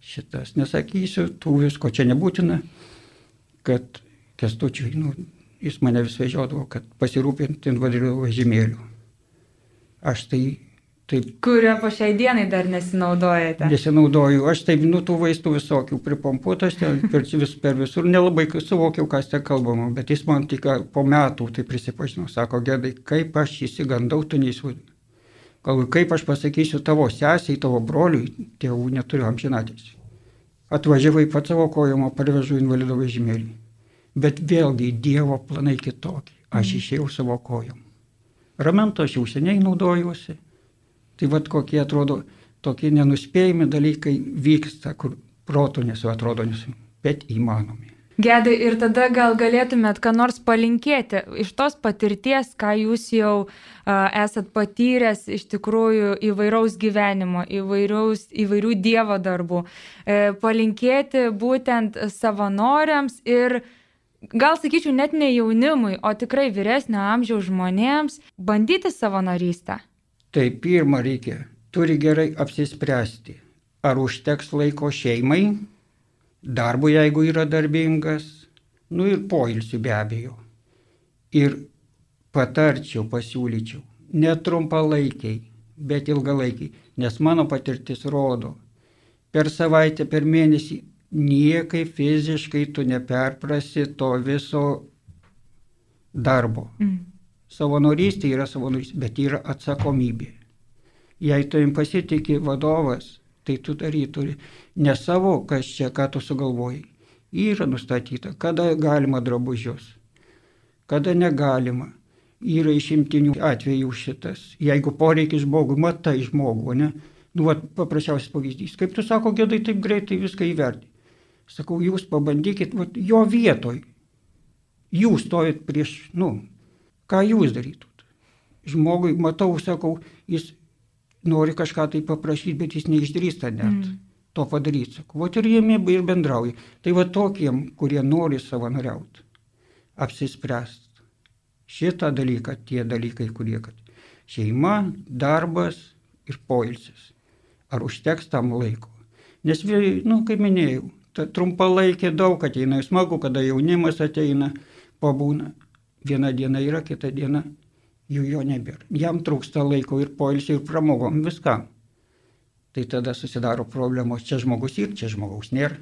šitas. 0.03 0.55
Nesakysiu, 0.57 1.29
tų 1.41 1.57
visko 1.65 1.91
čia 1.91 2.07
nebūtina, 2.09 2.61
kad 3.67 4.01
kestučiui, 4.41 4.95
nu, 4.99 5.13
jis 5.63 5.81
mane 5.83 6.03
vis 6.07 6.17
vežiodavo, 6.19 6.65
kad 6.71 6.87
pasirūpinti 6.99 7.71
invalidų 7.73 8.15
vežimėlių. 8.25 8.89
Aš 10.03 10.27
tai 10.31 10.43
taip 11.13 11.29
Kurio 11.45 11.75
po 11.81 11.91
šiai 11.93 12.17
dienai 12.19 12.49
dar 12.51 12.69
nesinaudojate. 12.73 13.69
nesinaudoju, 13.71 14.47
aš 14.51 14.65
taip, 14.69 14.85
nu, 14.89 15.03
tų 15.07 15.19
vaistų 15.23 15.55
visokių 15.59 16.01
pripompuotas, 16.05 16.79
per, 16.81 17.27
vis, 17.29 17.55
per 17.63 17.77
visur 17.79 18.09
nelabai 18.09 18.49
suvokiau, 18.57 19.07
kas 19.11 19.31
ten 19.31 19.45
kalbama, 19.47 19.91
bet 19.95 20.11
jis 20.11 20.25
man 20.27 20.49
tik 20.51 20.67
po 20.93 21.05
metų 21.05 21.51
tai 21.59 21.67
prisipažino, 21.69 22.29
sako, 22.33 22.63
gedai, 22.65 22.95
kaip 23.13 23.37
aš 23.37 23.61
įsigandau, 23.69 24.25
tu 24.25 24.41
neįsivaizduoji. 24.43 24.89
Galvoju, 25.63 25.89
kaip 25.95 26.13
aš 26.13 26.25
pasakysiu 26.27 26.81
tavo 26.83 27.07
sesiai, 27.07 27.59
tavo 27.63 27.79
broliui, 27.79 28.49
tėvų 28.59 28.89
neturiu 28.97 29.29
amžinatės. 29.29 29.93
Atvažiavai 30.75 31.29
pat 31.31 31.47
savo 31.53 31.69
kojamo, 31.71 32.09
parvežu 32.17 32.57
invalido 32.59 32.97
vežimėlį. 32.99 33.53
Bet 34.19 34.41
vėlgi 34.43 34.91
Dievo 35.05 35.39
planai 35.39 35.77
kitokie. 35.79 36.35
Aš 36.53 36.75
išėjau 36.81 37.07
savo 37.09 37.39
kojom. 37.41 37.79
Ramento 38.59 39.07
aš 39.07 39.17
jau 39.17 39.27
seniai 39.29 39.61
naudojuosi. 39.63 40.35
Tai 41.17 41.29
vad 41.33 41.49
kokie 41.53 41.81
atrodo 41.83 42.23
tokie 42.63 42.93
nenuspėjami 42.95 43.67
dalykai 43.71 44.15
vyksta, 44.19 44.95
kur 44.95 45.17
protų 45.49 45.87
nesu 45.89 46.11
atrodo 46.13 46.47
nesu, 46.47 46.73
bet 47.03 47.27
įmanomi. 47.31 47.93
Gedai, 48.23 48.53
ir 48.67 48.77
tada 48.77 49.07
gal 49.09 49.35
galėtumėt 49.41 49.99
ką 50.03 50.13
nors 50.15 50.37
palinkėti 50.45 51.23
iš 51.43 51.55
tos 51.57 51.75
patirties, 51.81 52.53
ką 52.61 52.75
jūs 52.77 53.07
jau 53.17 53.35
uh, 53.47 54.09
esat 54.23 54.51
patyręs 54.53 55.25
iš 55.33 55.47
tikrųjų 55.55 56.13
įvairaus 56.29 56.77
gyvenimo, 56.79 57.43
įvairiaus, 57.49 58.27
įvairių 58.45 58.75
Dievo 58.85 59.17
darbų. 59.23 59.63
E, 60.05 60.19
palinkėti 60.43 61.31
būtent 61.33 61.97
savanoriams 62.13 63.23
ir 63.25 63.63
gal 64.31 64.61
sakyčiau 64.61 64.93
net 64.95 65.17
ne 65.17 65.33
jaunimui, 65.33 65.97
o 66.05 66.13
tikrai 66.13 66.51
vyresnio 66.53 67.01
amžiaus 67.01 67.49
žmonėms 67.49 68.21
bandyti 68.37 68.93
savanorystę. 68.93 69.81
Tai 70.33 70.47
pirmą 70.65 71.03
reikia, 71.05 71.43
turi 71.71 71.99
gerai 72.01 72.31
apsispręsti, 72.41 73.35
ar 73.85 73.99
užteks 74.01 74.53
laiko 74.57 74.89
šeimai, 74.89 75.43
darbu, 76.43 76.89
jeigu 76.89 77.27
yra 77.29 77.45
darbingas, 77.45 78.25
nu 78.91 79.07
ir 79.11 79.27
poilsiu 79.29 79.81
be 79.81 79.93
abejo. 79.93 80.39
Ir 81.37 81.59
patarčiau, 82.33 83.05
pasiūlyčiau, 83.13 83.83
netrumpalaikiai, 84.13 85.43
bet 85.77 86.09
ilgalaikiai, 86.09 86.73
nes 86.97 87.21
mano 87.21 87.45
patirtis 87.49 88.05
rodo, 88.09 88.57
per 89.33 89.53
savaitę, 89.53 90.09
per 90.09 90.25
mėnesį 90.25 90.81
niekai 91.13 91.85
fiziškai 91.85 92.67
tu 92.73 92.85
neperprasi 92.89 93.87
to 93.97 94.13
viso 94.25 94.65
darbo. 96.13 96.71
Mm. 96.81 97.12
Savanorystė 97.53 98.31
yra 98.33 98.47
savanorystė, 98.49 98.99
bet 99.03 99.19
yra 99.21 99.43
atsakomybė. 99.53 100.31
Jei 101.23 101.45
tu 101.47 101.61
jums 101.61 101.77
pasitikė 101.77 102.39
vadovas, 102.43 103.19
tai 103.45 103.59
tu 103.63 103.75
daryt 103.79 104.13
turi 104.15 104.37
ne 104.77 104.95
savo, 104.97 105.43
kas 105.47 105.69
čia, 105.77 105.91
ką 105.95 106.09
tu 106.15 106.23
sugalvojai. 106.25 106.83
Yra 107.33 107.67
nustatyta, 107.67 108.35
kada 108.39 108.75
galima 108.77 109.21
drabužius, 109.21 109.95
kada 110.87 111.15
negalima. 111.15 111.93
Yra 112.43 112.73
išimtinių 112.75 113.37
atvejų 113.39 113.93
šitas. 113.95 114.41
Jeigu 114.59 114.91
poreikis 114.99 115.45
žmogui, 115.45 115.77
matai 115.79 116.17
žmogų, 116.27 116.75
ne? 116.75 116.89
Nu, 117.39 117.47
va, 117.47 117.55
paprasčiausias 117.55 118.33
pavyzdys. 118.33 118.75
Kaip 118.81 118.97
tu 118.97 119.05
sako, 119.07 119.31
gėdai 119.37 119.61
taip 119.63 119.79
greitai 119.85 120.19
viską 120.21 120.49
įverti. 120.51 120.89
Sakau, 121.47 121.79
jūs 121.85 122.03
pabandykit 122.11 122.75
va, 122.75 122.89
jo 122.99 123.23
vietoj. 123.31 123.79
Jūs 124.93 125.29
stovit 125.29 125.63
prieš, 125.69 125.95
nu, 126.19 126.35
ką 127.13 127.23
jūs 127.29 127.55
darytumėt. 127.57 128.05
Žmogui, 128.73 129.13
matau, 129.19 129.53
sakau, 129.61 129.97
jis 130.31 130.53
nori 131.29 131.55
kažką 131.59 131.89
tai 131.93 132.03
paprašyti, 132.07 132.59
bet 132.59 132.77
jis 132.79 132.89
neišdrįsta 132.91 133.51
net 133.55 133.67
mm. 133.67 133.99
to 134.39 134.47
padaryti. 134.51 135.01
Sakau, 135.01 135.23
vat 135.25 135.37
ir 135.39 135.49
jie 135.51 135.63
ir 135.95 136.07
bendrauja. 136.07 136.55
Tai 136.83 136.95
va 136.99 137.05
tokiem, 137.05 137.65
kurie 137.77 138.03
nori 138.03 138.41
savanoriauti, 138.43 139.27
apsispręst. 139.97 140.89
Šitą 141.73 142.11
dalyką, 142.13 142.59
tie 142.69 142.83
dalykai, 142.85 143.31
kurie, 143.33 143.57
kad 143.65 143.75
šeima, 144.29 144.93
darbas 145.09 145.79
ir 146.29 146.37
poilsis. 146.47 147.13
Ar 147.73 147.81
užteks 147.81 148.29
tam 148.29 148.53
laiko? 148.53 148.91
Nes, 149.49 149.63
nu, 150.05 150.21
kaip 150.29 150.43
minėjau, 150.43 150.91
trumpalaikė 151.17 152.13
daug 152.15 152.45
ateina, 152.45 152.83
smagu, 152.85 153.19
kada 153.23 153.41
jaunimas 153.43 154.03
ateina, 154.05 154.53
pabūna. 155.01 155.51
Viena 156.05 156.33
diena 156.35 156.61
yra, 156.63 156.83
kita 156.83 157.11
diena 157.15 157.45
jų 158.13 158.25
jo 158.29 158.43
nebėra. 158.47 158.83
Jam 158.91 159.21
trūksta 159.25 159.63
laiko 159.65 160.01
ir 160.03 160.13
poilsiai, 160.19 160.59
ir 160.59 160.67
pramogom, 160.67 161.23
viskam. 161.25 161.69
Tai 162.73 162.85
tada 162.89 163.15
susidaro 163.15 163.67
problemos, 163.69 164.25
čia 164.27 164.41
žmogus 164.41 164.79
ir 164.81 164.95
čia 164.97 165.11
žmogaus 165.13 165.53
nėra. 165.53 165.77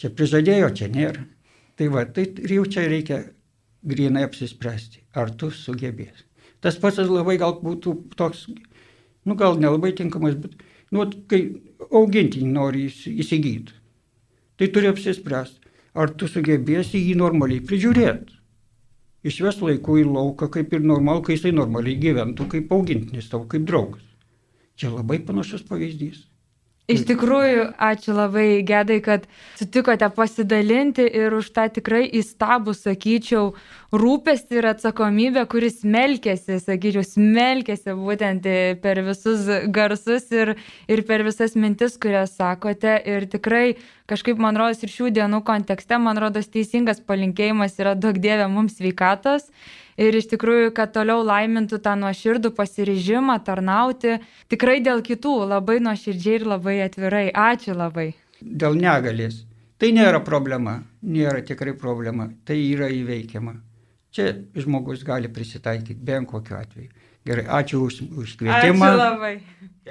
Čia 0.00 0.10
prižadėjo, 0.12 0.70
čia 0.76 0.88
nėra. 0.92 1.24
Tai 1.76 1.88
va, 1.92 2.06
tai 2.08 2.26
jau 2.48 2.64
čia 2.64 2.86
reikia 2.88 3.20
grinai 3.86 4.24
apsispręsti, 4.26 5.04
ar 5.14 5.30
tu 5.36 5.50
sugebės. 5.52 6.24
Tas 6.64 6.78
pats 6.80 6.98
labai 7.04 7.36
gal 7.38 7.58
būtų 7.60 7.92
toks, 8.16 8.46
nu 9.28 9.36
gal 9.38 9.60
nelabai 9.60 9.92
tinkamas, 9.96 10.38
bet, 10.40 10.56
nu, 10.90 11.04
kai 11.28 11.42
augintinį 11.90 12.48
nori 12.50 12.86
įsigyti, 12.88 13.76
tai 14.56 14.70
turi 14.72 14.88
apsispręsti, 14.90 15.68
ar 15.96 16.12
tu 16.16 16.28
sugebėsi 16.28 16.98
jį 17.04 17.14
normaliai 17.20 17.62
prižiūrėti 17.64 18.40
išves 19.26 19.60
laiku 19.64 19.98
į 20.00 20.06
lauką, 20.08 20.48
kaip 20.54 20.74
ir 20.76 20.86
normal, 20.86 21.22
kai 21.26 21.36
jisai 21.36 21.52
normaliai 21.56 21.98
gyventų, 22.02 22.48
kaip 22.52 22.72
augintinis 22.76 23.30
tavo, 23.32 23.48
kaip 23.50 23.66
draugas. 23.68 24.04
Čia 24.76 24.92
labai 24.92 25.18
panašus 25.24 25.64
pavyzdys. 25.68 26.24
Iš 26.86 27.00
tikrųjų, 27.02 27.62
ačiū 27.82 28.12
labai 28.14 28.60
Gedai, 28.62 29.00
kad 29.02 29.24
sutikote 29.58 30.06
pasidalinti 30.14 31.02
ir 31.02 31.34
už 31.34 31.48
tą 31.56 31.64
tikrai 31.74 32.04
įstabų, 32.14 32.76
sakyčiau, 32.78 33.48
rūpestį 33.90 34.60
ir 34.60 34.68
atsakomybę, 34.70 35.42
kuris 35.50 35.80
melkėsi, 35.82 36.60
sakyčiau, 36.62 37.02
smelkėsi 37.02 37.94
būtent 37.98 38.46
per 38.84 39.00
visus 39.02 39.48
garsus 39.74 40.30
ir, 40.30 40.54
ir 40.86 41.02
per 41.08 41.24
visas 41.26 41.58
mintis, 41.58 41.96
kurias 41.98 42.36
sakote. 42.38 42.94
Ir 43.02 43.26
tikrai 43.34 43.64
kažkaip, 44.06 44.38
man 44.38 44.54
rodos, 44.54 44.84
ir 44.86 44.94
šių 44.94 45.10
dienų 45.18 45.42
kontekste, 45.48 45.98
man 45.98 46.22
rodos, 46.22 46.46
teisingas 46.54 47.02
palinkėjimas 47.02 47.74
yra 47.82 47.96
daug 47.98 48.22
dievė 48.22 48.46
mums 48.46 48.78
sveikatos 48.78 49.50
ir 50.00 50.16
iš 50.20 50.28
tikrųjų, 50.32 50.70
kad 50.76 50.92
toliau 50.94 51.24
laimintų 51.26 51.80
tą 51.82 51.96
nuoširdų 52.00 52.52
pasiryžimą 52.56 53.38
tarnauti 53.46 54.18
tikrai 54.52 54.78
dėl 54.84 55.02
kitų 55.06 55.34
labai 55.52 55.78
nuoširdžiai 55.84 56.40
ir 56.40 56.46
labai 56.54 56.78
atvirai. 56.86 57.26
Ačiū 57.32 57.76
labai. 57.76 58.12
Dėl 58.40 58.78
negalės. 58.80 59.44
Tai 59.76 59.90
nėra 59.92 60.22
problema, 60.24 60.78
nėra 61.04 61.42
tikrai 61.44 61.74
problema, 61.76 62.30
tai 62.48 62.56
yra 62.70 62.88
įveikiama. 62.88 63.58
Čia 64.16 64.30
žmogus 64.56 65.02
gali 65.04 65.28
prisitaikyti 65.28 66.00
bent 66.00 66.30
kokiu 66.30 66.56
atveju. 66.56 66.88
Gerai, 67.26 67.44
ačiū 67.58 67.82
už, 67.84 68.00
už 68.16 68.36
kvietimą. 68.40 68.88
Ačiū 68.88 69.02
labai. 69.02 69.34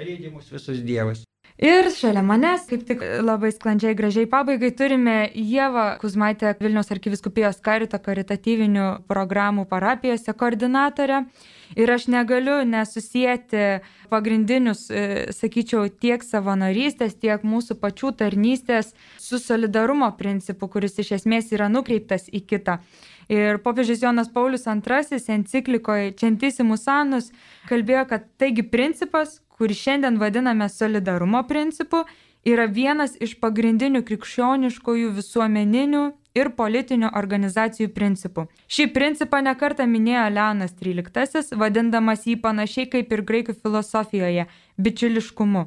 Lydimus 0.00 0.50
visus 0.50 0.80
Dievas. 0.82 1.22
Ir 1.56 1.86
šalia 1.88 2.20
manęs, 2.20 2.66
kaip 2.68 2.82
tik 2.84 3.00
labai 3.24 3.48
sklandžiai 3.48 3.96
gražiai 3.96 4.26
pabaigai, 4.28 4.68
turime 4.76 5.14
Jėvą 5.32 5.86
Kuzmaitę 6.02 6.50
Vilniaus 6.60 6.92
arkiviskupijos 6.92 7.62
karito 7.64 7.96
karitatyvinių 7.96 8.88
programų 9.08 9.64
parapijose 9.70 10.34
koordinatorę. 10.36 11.22
Ir 11.80 11.90
aš 11.94 12.10
negaliu 12.12 12.58
nesusijęti 12.68 13.62
pagrindinius, 14.12 14.84
e, 14.90 15.32
sakyčiau, 15.32 15.88
tiek 15.88 16.20
savanorystės, 16.22 17.16
tiek 17.16 17.40
mūsų 17.40 17.78
pačių 17.80 18.12
tarnystės 18.20 18.92
su 19.16 19.40
solidarumo 19.40 20.12
principu, 20.20 20.68
kuris 20.68 21.00
iš 21.00 21.14
esmės 21.22 21.50
yra 21.56 21.72
nukreiptas 21.72 22.28
į 22.28 22.44
kitą. 22.44 22.78
Ir 23.32 23.58
popiežius 23.64 24.04
Jonas 24.04 24.28
Paulius 24.28 24.68
II 24.68 25.24
enciklikoje 25.34 26.12
Centisimus 26.20 26.86
Anus 26.86 27.32
kalbėjo, 27.66 28.06
kad 28.12 28.28
taigi 28.38 28.62
principas, 28.62 29.40
kurį 29.58 29.74
šiandien 29.74 30.18
vadiname 30.20 30.68
solidarumo 30.68 31.42
principu, 31.48 32.04
yra 32.46 32.66
vienas 32.70 33.16
iš 33.20 33.34
pagrindinių 33.42 34.04
krikščioniškojų 34.06 35.10
visuomeninių 35.16 36.04
ir 36.36 36.50
politinių 36.58 37.10
organizacijų 37.16 37.90
principų. 37.96 38.46
Šį 38.68 38.90
principą 38.94 39.40
nekartą 39.44 39.86
minėjo 39.88 40.26
Leonas 40.34 40.76
XIII, 40.76 41.56
vadindamas 41.58 42.26
jį 42.28 42.36
panašiai 42.44 42.90
kaip 42.92 43.12
ir 43.12 43.24
graikų 43.30 43.56
filosofijoje- 43.62 44.46
bičiuliškumu. 44.84 45.66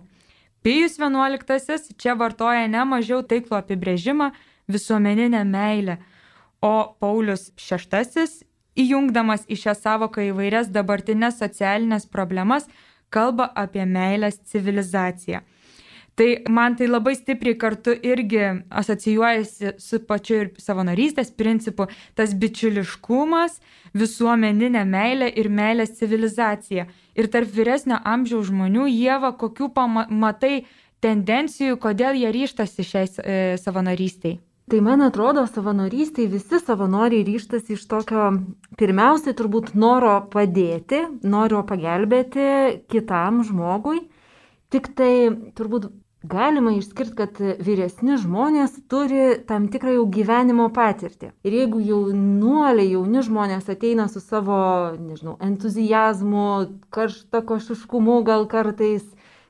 Pijus 0.62 1.00
XI 1.00 1.96
čia 1.98 2.16
vartoja 2.16 2.68
ne 2.68 2.84
mažiau 2.86 3.24
taiklų 3.24 3.58
apibrėžimą- 3.64 4.32
visuomeninę 4.74 5.44
meilę, 5.46 5.98
o 6.62 6.96
Paulius 7.00 7.52
VI, 7.58 8.46
įjungdamas 8.76 9.46
į 9.48 9.56
šią 9.64 9.74
savoką 9.76 10.22
įvairias 10.32 10.68
dabartinės 10.68 11.40
socialinės 11.40 12.06
problemas, 12.06 12.68
kalba 13.10 13.50
apie 13.56 13.86
meilės 13.86 14.40
civilizaciją. 14.52 15.42
Tai 16.20 16.44
man 16.52 16.74
tai 16.76 16.90
labai 16.90 17.14
stipriai 17.16 17.56
kartu 17.56 17.94
irgi 18.04 18.42
asocijuojasi 18.82 19.70
su 19.80 20.02
pačiu 20.04 20.40
ir 20.42 20.50
savanorystės 20.60 21.32
principu, 21.32 21.86
tas 22.12 22.34
bičiuliškumas, 22.42 23.56
visuomeninė 23.96 24.84
meilė 24.84 25.30
ir 25.40 25.48
meilės 25.48 25.96
civilizacija. 26.02 26.90
Ir 27.16 27.32
tarp 27.32 27.56
vyresnio 27.56 28.02
amžiaus 28.04 28.52
žmonių, 28.52 28.90
Jėva, 28.92 29.32
kokių 29.40 29.72
pamatai 29.80 30.66
tendencijų, 31.00 31.80
kodėl 31.80 32.20
jie 32.20 32.36
ryštasi 32.36 32.88
šiai 32.92 33.08
e, 33.08 33.40
savanorystiai? 33.64 34.42
Tai 34.70 34.80
man 34.86 35.02
atrodo, 35.02 35.48
savanorystėje 35.50 36.30
visi 36.30 36.60
savanoriai 36.62 37.24
ryštas 37.26 37.72
iš 37.74 37.88
tokio 37.90 38.28
pirmiausiai 38.78 39.34
turbūt 39.34 39.72
noro 39.74 40.20
padėti, 40.30 41.00
noro 41.26 41.64
pagelbėti 41.66 42.46
kitam 42.94 43.42
žmogui. 43.48 44.04
Tik 44.70 44.92
tai 44.94 45.14
turbūt 45.58 45.90
galima 46.22 46.76
išskirti, 46.78 47.16
kad 47.18 47.42
vyresni 47.66 48.20
žmonės 48.22 48.76
turi 48.92 49.40
tam 49.50 49.66
tikrą 49.74 49.96
jau 49.96 50.06
gyvenimo 50.14 50.70
patirtį. 50.76 51.32
Ir 51.42 51.60
jeigu 51.64 51.82
jaunuoliai, 51.90 52.92
jauni 52.94 53.26
žmonės 53.26 53.72
ateina 53.74 54.06
su 54.06 54.22
savo, 54.22 54.60
nežinau, 55.02 55.40
entuzijazmu, 55.50 56.50
karštakošiškumu, 56.94 58.22
gal 58.28 58.46
kartais 58.52 59.08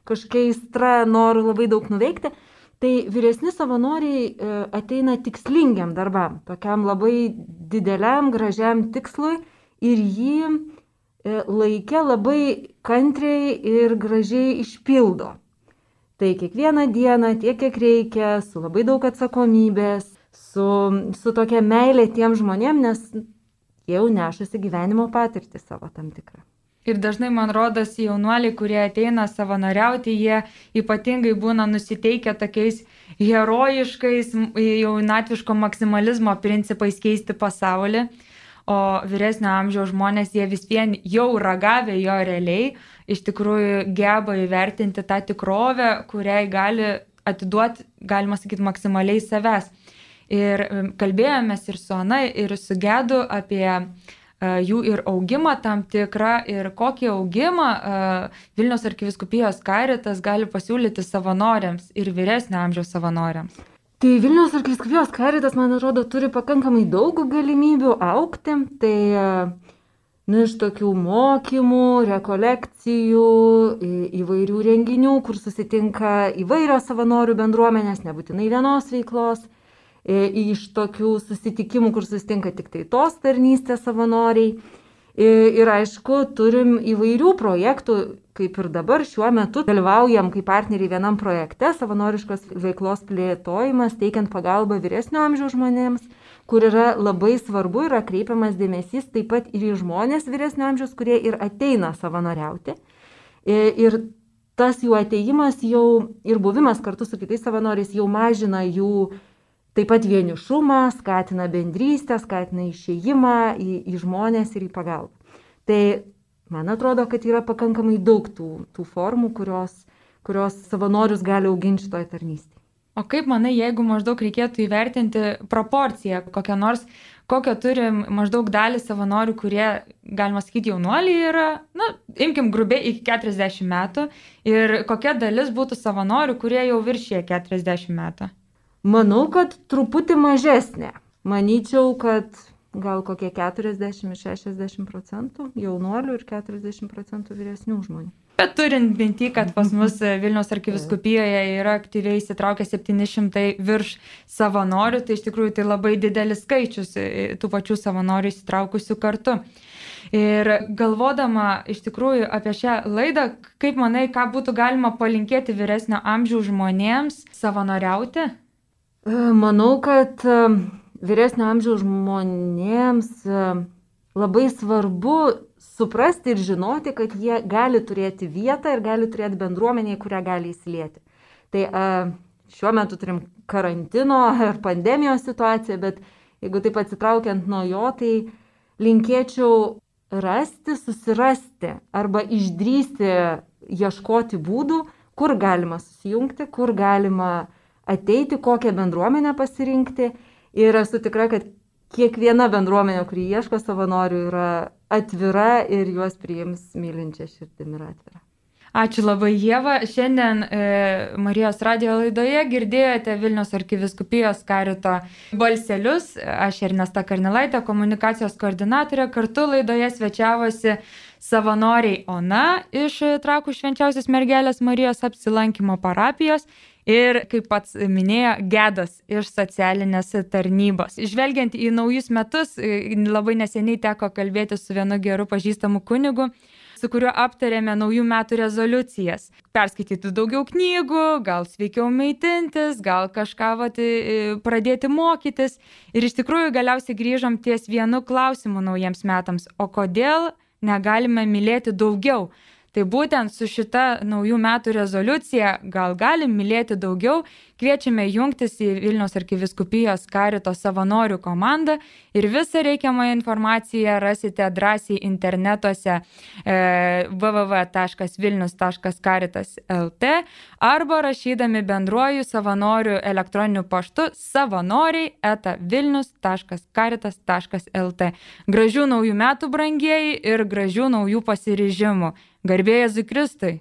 kažkokia 0.07 0.53
įstra, 0.53 0.93
noru 1.03 1.49
labai 1.49 1.67
daug 1.67 1.91
nuveikti, 1.91 2.31
Tai 2.79 2.93
vyresni 3.11 3.51
savanoriai 3.51 4.21
e, 4.31 4.51
ateina 4.71 5.17
tikslingiam 5.19 5.91
darbam, 5.97 6.37
tokiam 6.47 6.85
labai 6.87 7.27
dideliam, 7.71 8.29
gražiam 8.31 8.85
tikslui 8.93 9.33
ir 9.83 9.99
jį 9.99 10.37
e, 10.47 10.53
laikė 11.43 12.03
labai 12.05 12.43
kantriai 12.87 13.57
ir 13.73 13.97
gražiai 13.99 14.61
išpildo. 14.63 15.33
Tai 16.19 16.29
kiekvieną 16.39 16.87
dieną 16.95 17.33
tiek, 17.43 17.59
kiek 17.59 17.75
reikia, 17.83 18.31
su 18.43 18.63
labai 18.63 18.85
daug 18.87 19.03
atsakomybės, 19.11 20.07
su, 20.31 20.69
su 21.19 21.35
tokia 21.35 21.59
meilė 21.63 22.07
tiem 22.15 22.35
žmonėm, 22.39 22.79
nes 22.83 23.03
jau 23.91 24.07
nešasi 24.07 24.59
gyvenimo 24.67 25.09
patirtį 25.11 25.61
savo 25.63 25.91
tam 25.91 26.11
tikrą. 26.15 26.48
Ir 26.89 26.97
dažnai, 26.97 27.27
man 27.29 27.51
rodos, 27.53 27.91
jaunuoliai, 28.01 28.55
kurie 28.57 28.79
ateina 28.81 29.27
savanoriauti, 29.29 30.13
jie 30.17 30.39
ypatingai 30.79 31.35
būna 31.37 31.67
nusiteikę 31.69 32.33
tokiais 32.39 32.79
herojiškais, 33.19 34.31
jaunatviško 34.57 35.53
maksimalizmo 35.59 36.33
principais 36.41 36.97
keisti 37.03 37.35
pasaulį. 37.37 38.07
O 38.69 38.79
vyresnio 39.11 39.51
amžiaus 39.51 39.91
žmonės, 39.91 40.33
jie 40.37 40.45
vis 40.49 40.65
vien 40.69 40.95
jau 41.05 41.27
ragavę 41.41 41.97
jo 41.99 42.17
realiai, 42.25 42.73
iš 43.09 43.23
tikrųjų 43.29 43.83
geba 43.97 44.37
įvertinti 44.41 45.05
tą 45.05 45.21
tikrovę, 45.29 45.91
kuriai 46.09 46.45
gali 46.49 46.95
atiduoti, 47.29 47.85
galima 48.01 48.37
sakyti, 48.37 48.65
maksimaliai 48.65 49.21
savęs. 49.25 49.69
Ir 50.29 50.61
kalbėjomės 51.01 51.69
ir 51.69 51.77
su 51.81 51.97
Ana, 51.97 52.23
ir 52.29 52.53
su 52.61 52.77
Gedu 52.77 53.23
apie 53.25 53.65
uh, 53.65 54.17
jų 54.39 54.83
ir 54.87 55.01
augimą 55.09 55.55
tam 55.63 55.83
tikrą 55.83 56.39
ir 56.47 56.69
kokį 56.75 57.09
augimą 57.11 57.69
e, 57.75 57.97
Vilnius 58.57 58.85
arkiviskupijos 58.87 59.59
karitas 59.65 60.21
gali 60.23 60.47
pasiūlyti 60.47 61.03
savanoriams 61.03 61.91
ir 61.95 62.13
vyresnio 62.15 62.61
amžiaus 62.61 62.93
savanoriams. 62.95 63.57
Tai 63.99 64.13
Vilnius 64.23 64.55
arkiviskupijos 64.55 65.11
karitas, 65.11 65.57
man 65.59 65.75
atrodo, 65.75 66.05
turi 66.07 66.31
pakankamai 66.31 66.85
daug 66.87 67.19
galimybių 67.19 67.97
aukti. 67.99 68.55
Tai 68.79 68.95
e, 68.95 69.27
nu, 70.29 70.45
iš 70.45 70.55
tokių 70.61 70.93
mokymų, 70.95 71.85
rekolekcijų, 72.07 73.27
įvairių 74.23 74.65
renginių, 74.71 75.19
kur 75.25 75.35
susitinka 75.35 76.29
įvairios 76.39 76.87
savanorių 76.87 77.35
bendruomenės, 77.43 78.05
nebūtinai 78.07 78.47
vienos 78.53 78.87
veiklos 78.93 79.43
E, 79.43 79.58
iš 80.09 80.69
tokių 80.73 81.15
susitikimų, 81.21 81.93
kur 81.93 82.05
susitinka 82.07 82.51
tik 82.55 82.69
tai 82.73 82.85
tos 82.89 83.17
tarnystės 83.21 83.83
savanoriai. 83.85 84.57
E, 85.19 85.49
ir 85.59 85.67
aišku, 85.67 86.21
turim 86.37 86.77
įvairių 86.79 87.33
projektų, 87.39 87.95
kaip 88.39 88.55
ir 88.61 88.69
dabar 88.71 89.03
šiuo 89.03 89.27
metu 89.35 89.65
dalyvaujam 89.67 90.29
kaip 90.31 90.45
partneriai 90.47 90.93
vienam 90.93 91.17
projekte 91.19 91.73
savanoriškos 91.75 92.45
veiklos 92.55 93.03
plėtojimas, 93.09 93.97
teikiant 93.99 94.31
pagalbą 94.31 94.77
vyresnio 94.79 95.25
amžiaus 95.25 95.57
žmonėms, 95.57 96.05
kur 96.47 96.63
yra 96.69 96.93
labai 96.95 97.33
svarbu, 97.41 97.89
yra 97.89 97.99
kreipiamas 98.05 98.55
dėmesys 98.55 99.09
taip 99.11 99.27
pat 99.33 99.49
ir 99.51 99.73
į 99.73 99.75
žmonės 99.81 100.29
vyresnio 100.31 100.69
amžiaus, 100.69 100.95
kurie 100.95 101.19
ir 101.19 101.35
ateina 101.35 101.91
savanoriauti. 101.99 102.77
E, 103.43 103.59
ir 103.75 104.05
tas 104.59 104.79
jų 104.83 104.95
ateimas 104.99 105.59
jau 105.63 106.15
ir 106.27 106.39
buvimas 106.39 106.79
kartu 106.83 107.07
su 107.07 107.19
kitais 107.19 107.43
savanoriais 107.43 107.91
jau 107.95 108.07
mažina 108.07 108.63
jų 108.67 109.09
Taip 109.79 109.87
pat 109.87 110.03
vienišumą, 110.03 110.89
skatina 110.91 111.45
bendrystę, 111.47 112.17
skatina 112.19 112.65
išėjimą 112.67 113.35
į, 113.55 113.75
į 113.87 113.99
žmonės 114.01 114.49
ir 114.59 114.65
į 114.65 114.71
pagalbą. 114.75 115.37
Tai 115.69 115.77
man 116.51 116.71
atrodo, 116.73 117.05
kad 117.07 117.23
yra 117.23 117.39
pakankamai 117.47 117.95
daug 117.95 118.25
tų, 118.27 118.65
tų 118.75 118.83
formų, 118.83 119.29
kurios, 119.37 119.71
kurios 120.27 120.57
savanorius 120.67 121.23
gali 121.23 121.47
auginti 121.47 121.85
šitoje 121.85 122.09
tarnystėje. 122.11 122.59
O 122.99 123.05
kaip 123.07 123.29
manai, 123.31 123.53
jeigu 123.55 123.85
maždaug 123.87 124.19
reikėtų 124.19 124.65
įvertinti 124.65 125.21
proporciją, 125.47 126.25
kokią 126.35 126.57
nors, 126.59 126.83
kokią 127.31 127.53
turim 127.63 128.01
maždaug 128.17 128.51
dalį 128.51 128.81
savanorių, 128.83 129.37
kurie, 129.39 129.69
galima 130.03 130.43
sakyti, 130.43 130.73
jaunuoliai 130.73 131.21
yra, 131.29 131.45
na, 131.71 131.87
imkim 132.19 132.51
grubiai 132.51 132.83
iki 132.91 133.05
40 133.07 133.63
metų, 133.71 134.09
ir 134.51 134.75
kokia 134.91 135.15
dalis 135.23 135.55
būtų 135.55 135.79
savanorių, 135.79 136.35
kurie 136.43 136.65
jau 136.65 136.81
viršė 136.83 137.23
40 137.31 137.95
metų? 137.95 138.29
Manau, 138.89 139.25
kad 139.33 139.53
truputį 139.69 140.17
mažesnė. 140.17 140.93
Manyčiau, 141.27 141.91
kad 141.99 142.31
gal 142.73 143.03
kokie 143.05 143.29
40-60 143.33 144.87
procentų 144.89 145.49
jaunuolių 145.57 146.15
ir 146.17 146.25
40 146.29 146.89
procentų 146.89 147.37
vyresnių 147.37 147.79
žmonių. 147.85 148.11
Bet 148.39 148.53
turint 148.55 148.93
minti, 148.95 149.27
kad 149.35 149.51
pas 149.53 149.71
mus 149.75 149.97
Vilnius 150.23 150.53
arkiviskupijoje 150.55 151.41
yra 151.57 151.75
aktyviai 151.79 152.21
įsitraukę 152.21 152.63
700 152.63 153.57
virš 153.59 153.97
savanorių, 154.31 155.01
tai 155.05 155.17
iš 155.17 155.25
tikrųjų 155.27 155.57
tai 155.57 155.65
labai 155.67 155.97
didelis 155.99 156.45
skaičius 156.45 156.95
e, 156.95 157.07
tų 157.41 157.49
pačių 157.51 157.75
savanorių 157.81 158.31
įsitraukusių 158.31 158.99
kartu. 159.01 159.39
Ir 160.15 160.47
galvodama 160.73 161.65
iš 161.69 161.83
tikrųjų 161.85 162.29
apie 162.33 162.55
šią 162.55 162.77
laidą, 162.87 163.27
kaip 163.61 163.77
manai, 163.77 164.07
ką 164.09 164.29
būtų 164.33 164.55
galima 164.57 164.95
palinkėti 164.97 165.53
vyresnio 165.53 165.99
amžiaus 166.01 166.47
žmonėms 166.47 167.25
savanoriauti? 167.35 168.31
E, 169.09 169.31
manau, 169.33 169.79
kad 169.81 170.21
e, 170.21 170.37
vyresnio 171.01 171.47
amžiaus 171.49 171.81
žmonėms 171.81 173.09
e, 173.25 173.45
labai 174.19 174.43
svarbu 174.53 175.15
suprasti 175.63 176.35
ir 176.35 176.43
žinoti, 176.45 176.93
kad 176.93 177.15
jie 177.17 177.39
gali 177.49 177.81
turėti 177.81 178.29
vietą 178.29 178.75
ir 178.75 178.83
gali 178.85 179.09
turėti 179.09 179.39
bendruomenę, 179.39 179.95
į 179.95 180.01
kurią 180.03 180.21
gali 180.27 180.53
įsilieti. 180.53 181.01
Tai 181.49 181.63
šiuo 182.53 182.73
metu 182.77 182.99
turim 183.01 183.23
karantino 183.49 184.19
ir 184.45 184.61
pandemijos 184.61 185.25
situaciją, 185.25 185.79
bet 185.81 186.01
jeigu 186.45 186.61
taip 186.61 186.77
atsitraukiant 186.83 187.49
nuo 187.49 187.63
jo, 187.65 187.89
tai 187.97 188.13
linkėčiau 188.83 189.79
rasti, 190.13 190.77
susirasti 190.77 191.79
arba 191.89 192.21
išdrysti, 192.21 193.13
ieškoti 193.73 194.37
būdų, 194.37 194.83
kur 195.17 195.33
galima 195.39 195.81
susijungti, 195.81 196.45
kur 196.53 196.75
galima 196.77 197.31
uh, 197.47 197.55
ateiti, 197.89 198.37
kokią 198.37 198.75
bendruomenę 198.77 199.35
pasirinkti. 199.39 200.11
Ir 200.59 200.77
esu 200.81 201.01
tikra, 201.03 201.27
kad 201.31 201.45
kiekviena 201.95 202.49
bendruomenė, 202.53 203.03
kuri 203.09 203.27
ieško 203.35 203.59
savanorių, 203.61 204.23
yra 204.31 204.47
atvira 204.93 205.51
ir 205.65 205.91
juos 205.93 206.17
priims 206.21 206.73
mylinčia 206.77 207.29
širdimi 207.29 207.77
ir 207.77 207.85
atvira. 207.91 208.25
Ačiū 208.69 209.01
labai, 209.01 209.31
Jėva. 209.33 209.79
Šiandien 209.89 210.43
e, 210.45 210.57
Marijos 211.17 211.57
radio 211.65 211.95
laidoje 212.03 212.43
girdėjote 212.51 213.15
Vilnius 213.17 213.53
arkiviskupijos 213.57 214.43
karito 214.45 214.99
balselius. 215.33 216.11
Aš 216.21 216.61
Ernesta 216.67 217.01
Karnilaitė, 217.01 217.63
komunikacijos 217.65 218.37
koordinatorė. 218.37 219.07
Kartu 219.15 219.47
laidoje 219.49 219.89
svečiavosi 219.95 220.77
savanoriai 221.19 222.03
Ona 222.13 222.61
iš 222.69 223.01
Trakų 223.25 223.57
švenčiausios 223.57 224.05
mergelės 224.11 224.61
Marijos 224.61 225.01
apsilankimo 225.07 225.79
parapijos 225.81 226.45
ir, 226.89 227.23
kaip 227.31 227.49
pats 227.51 227.75
minėjo, 227.79 228.35
gedas 228.51 228.99
iš 229.07 229.31
socialinės 229.31 230.15
tarnybos. 230.33 230.97
Žvelgiant 230.99 231.55
į 231.55 231.71
naujus 231.75 232.09
metus, 232.13 232.55
labai 232.57 233.37
neseniai 233.39 233.79
teko 233.81 234.11
kalbėti 234.15 234.57
su 234.57 234.77
vienu 234.77 234.97
geru 235.01 235.29
pažįstamu 235.29 235.83
kunigu 235.85 236.31
su 236.79 236.89
kuriuo 236.91 237.11
aptarėme 237.25 237.75
naujų 237.77 238.03
metų 238.07 238.39
rezoliucijas. 238.39 239.29
Perskaityti 239.55 240.11
daugiau 240.15 240.45
knygų, 240.47 241.05
gal 241.25 241.47
sveikiau 241.49 241.89
maitintis, 241.93 242.79
gal 242.85 243.09
kažką 243.13 243.49
vat, 243.59 243.79
pradėti 244.45 244.91
mokytis. 244.91 245.57
Ir 245.93 246.07
iš 246.07 246.15
tikrųjų 246.21 246.53
galiausiai 246.55 246.97
grįžom 246.99 247.39
ties 247.43 247.67
vienu 247.71 248.03
klausimu 248.05 248.63
naujiems 248.63 249.03
metams. 249.07 249.49
O 249.59 249.67
kodėl 249.67 250.31
negalime 250.65 251.25
mylėti 251.27 251.75
daugiau? 251.75 252.29
Tai 252.75 252.83
būtent 252.85 253.33
su 253.33 253.47
šita 253.49 254.05
naujų 254.05 254.37
metų 254.37 254.71
rezoliucija 254.77 255.57
gal 255.73 255.95
galim 255.97 256.35
mylėti 256.37 256.77
daugiau, 256.77 257.23
kviečiame 257.59 258.05
jungtis 258.07 258.61
į 258.61 258.79
Vilnius 258.83 259.15
arkiviskupijos 259.19 260.05
karito 260.11 260.53
savanorių 260.55 261.17
komandą 261.23 261.77
ir 262.13 262.27
visą 262.31 262.61
reikiamą 262.63 263.13
informaciją 263.15 263.99
rasite 263.99 264.51
drąsiai 264.53 264.97
internetuose 265.09 265.99
e, 265.99 266.01
www.vilnius.karitas.lt 267.09 270.03
arba 270.59 271.01
rašydami 271.09 271.61
bendruoju 271.65 272.23
savanorių 272.23 272.99
elektroniniu 273.11 273.63
paštu 273.63 274.09
savanoriai 274.15 275.13
eta 275.25 275.57
vilnius.karitas.lt. 275.59 278.01
Gražių 278.47 278.85
naujų 278.93 279.13
metų, 279.25 279.45
brangieji, 279.51 280.19
ir 280.23 280.43
gražių 280.45 280.89
naujų 280.93 281.21
pasiryžimų. 281.25 282.13
Garbėjai 282.47 282.89
Zikristai. 282.89 283.59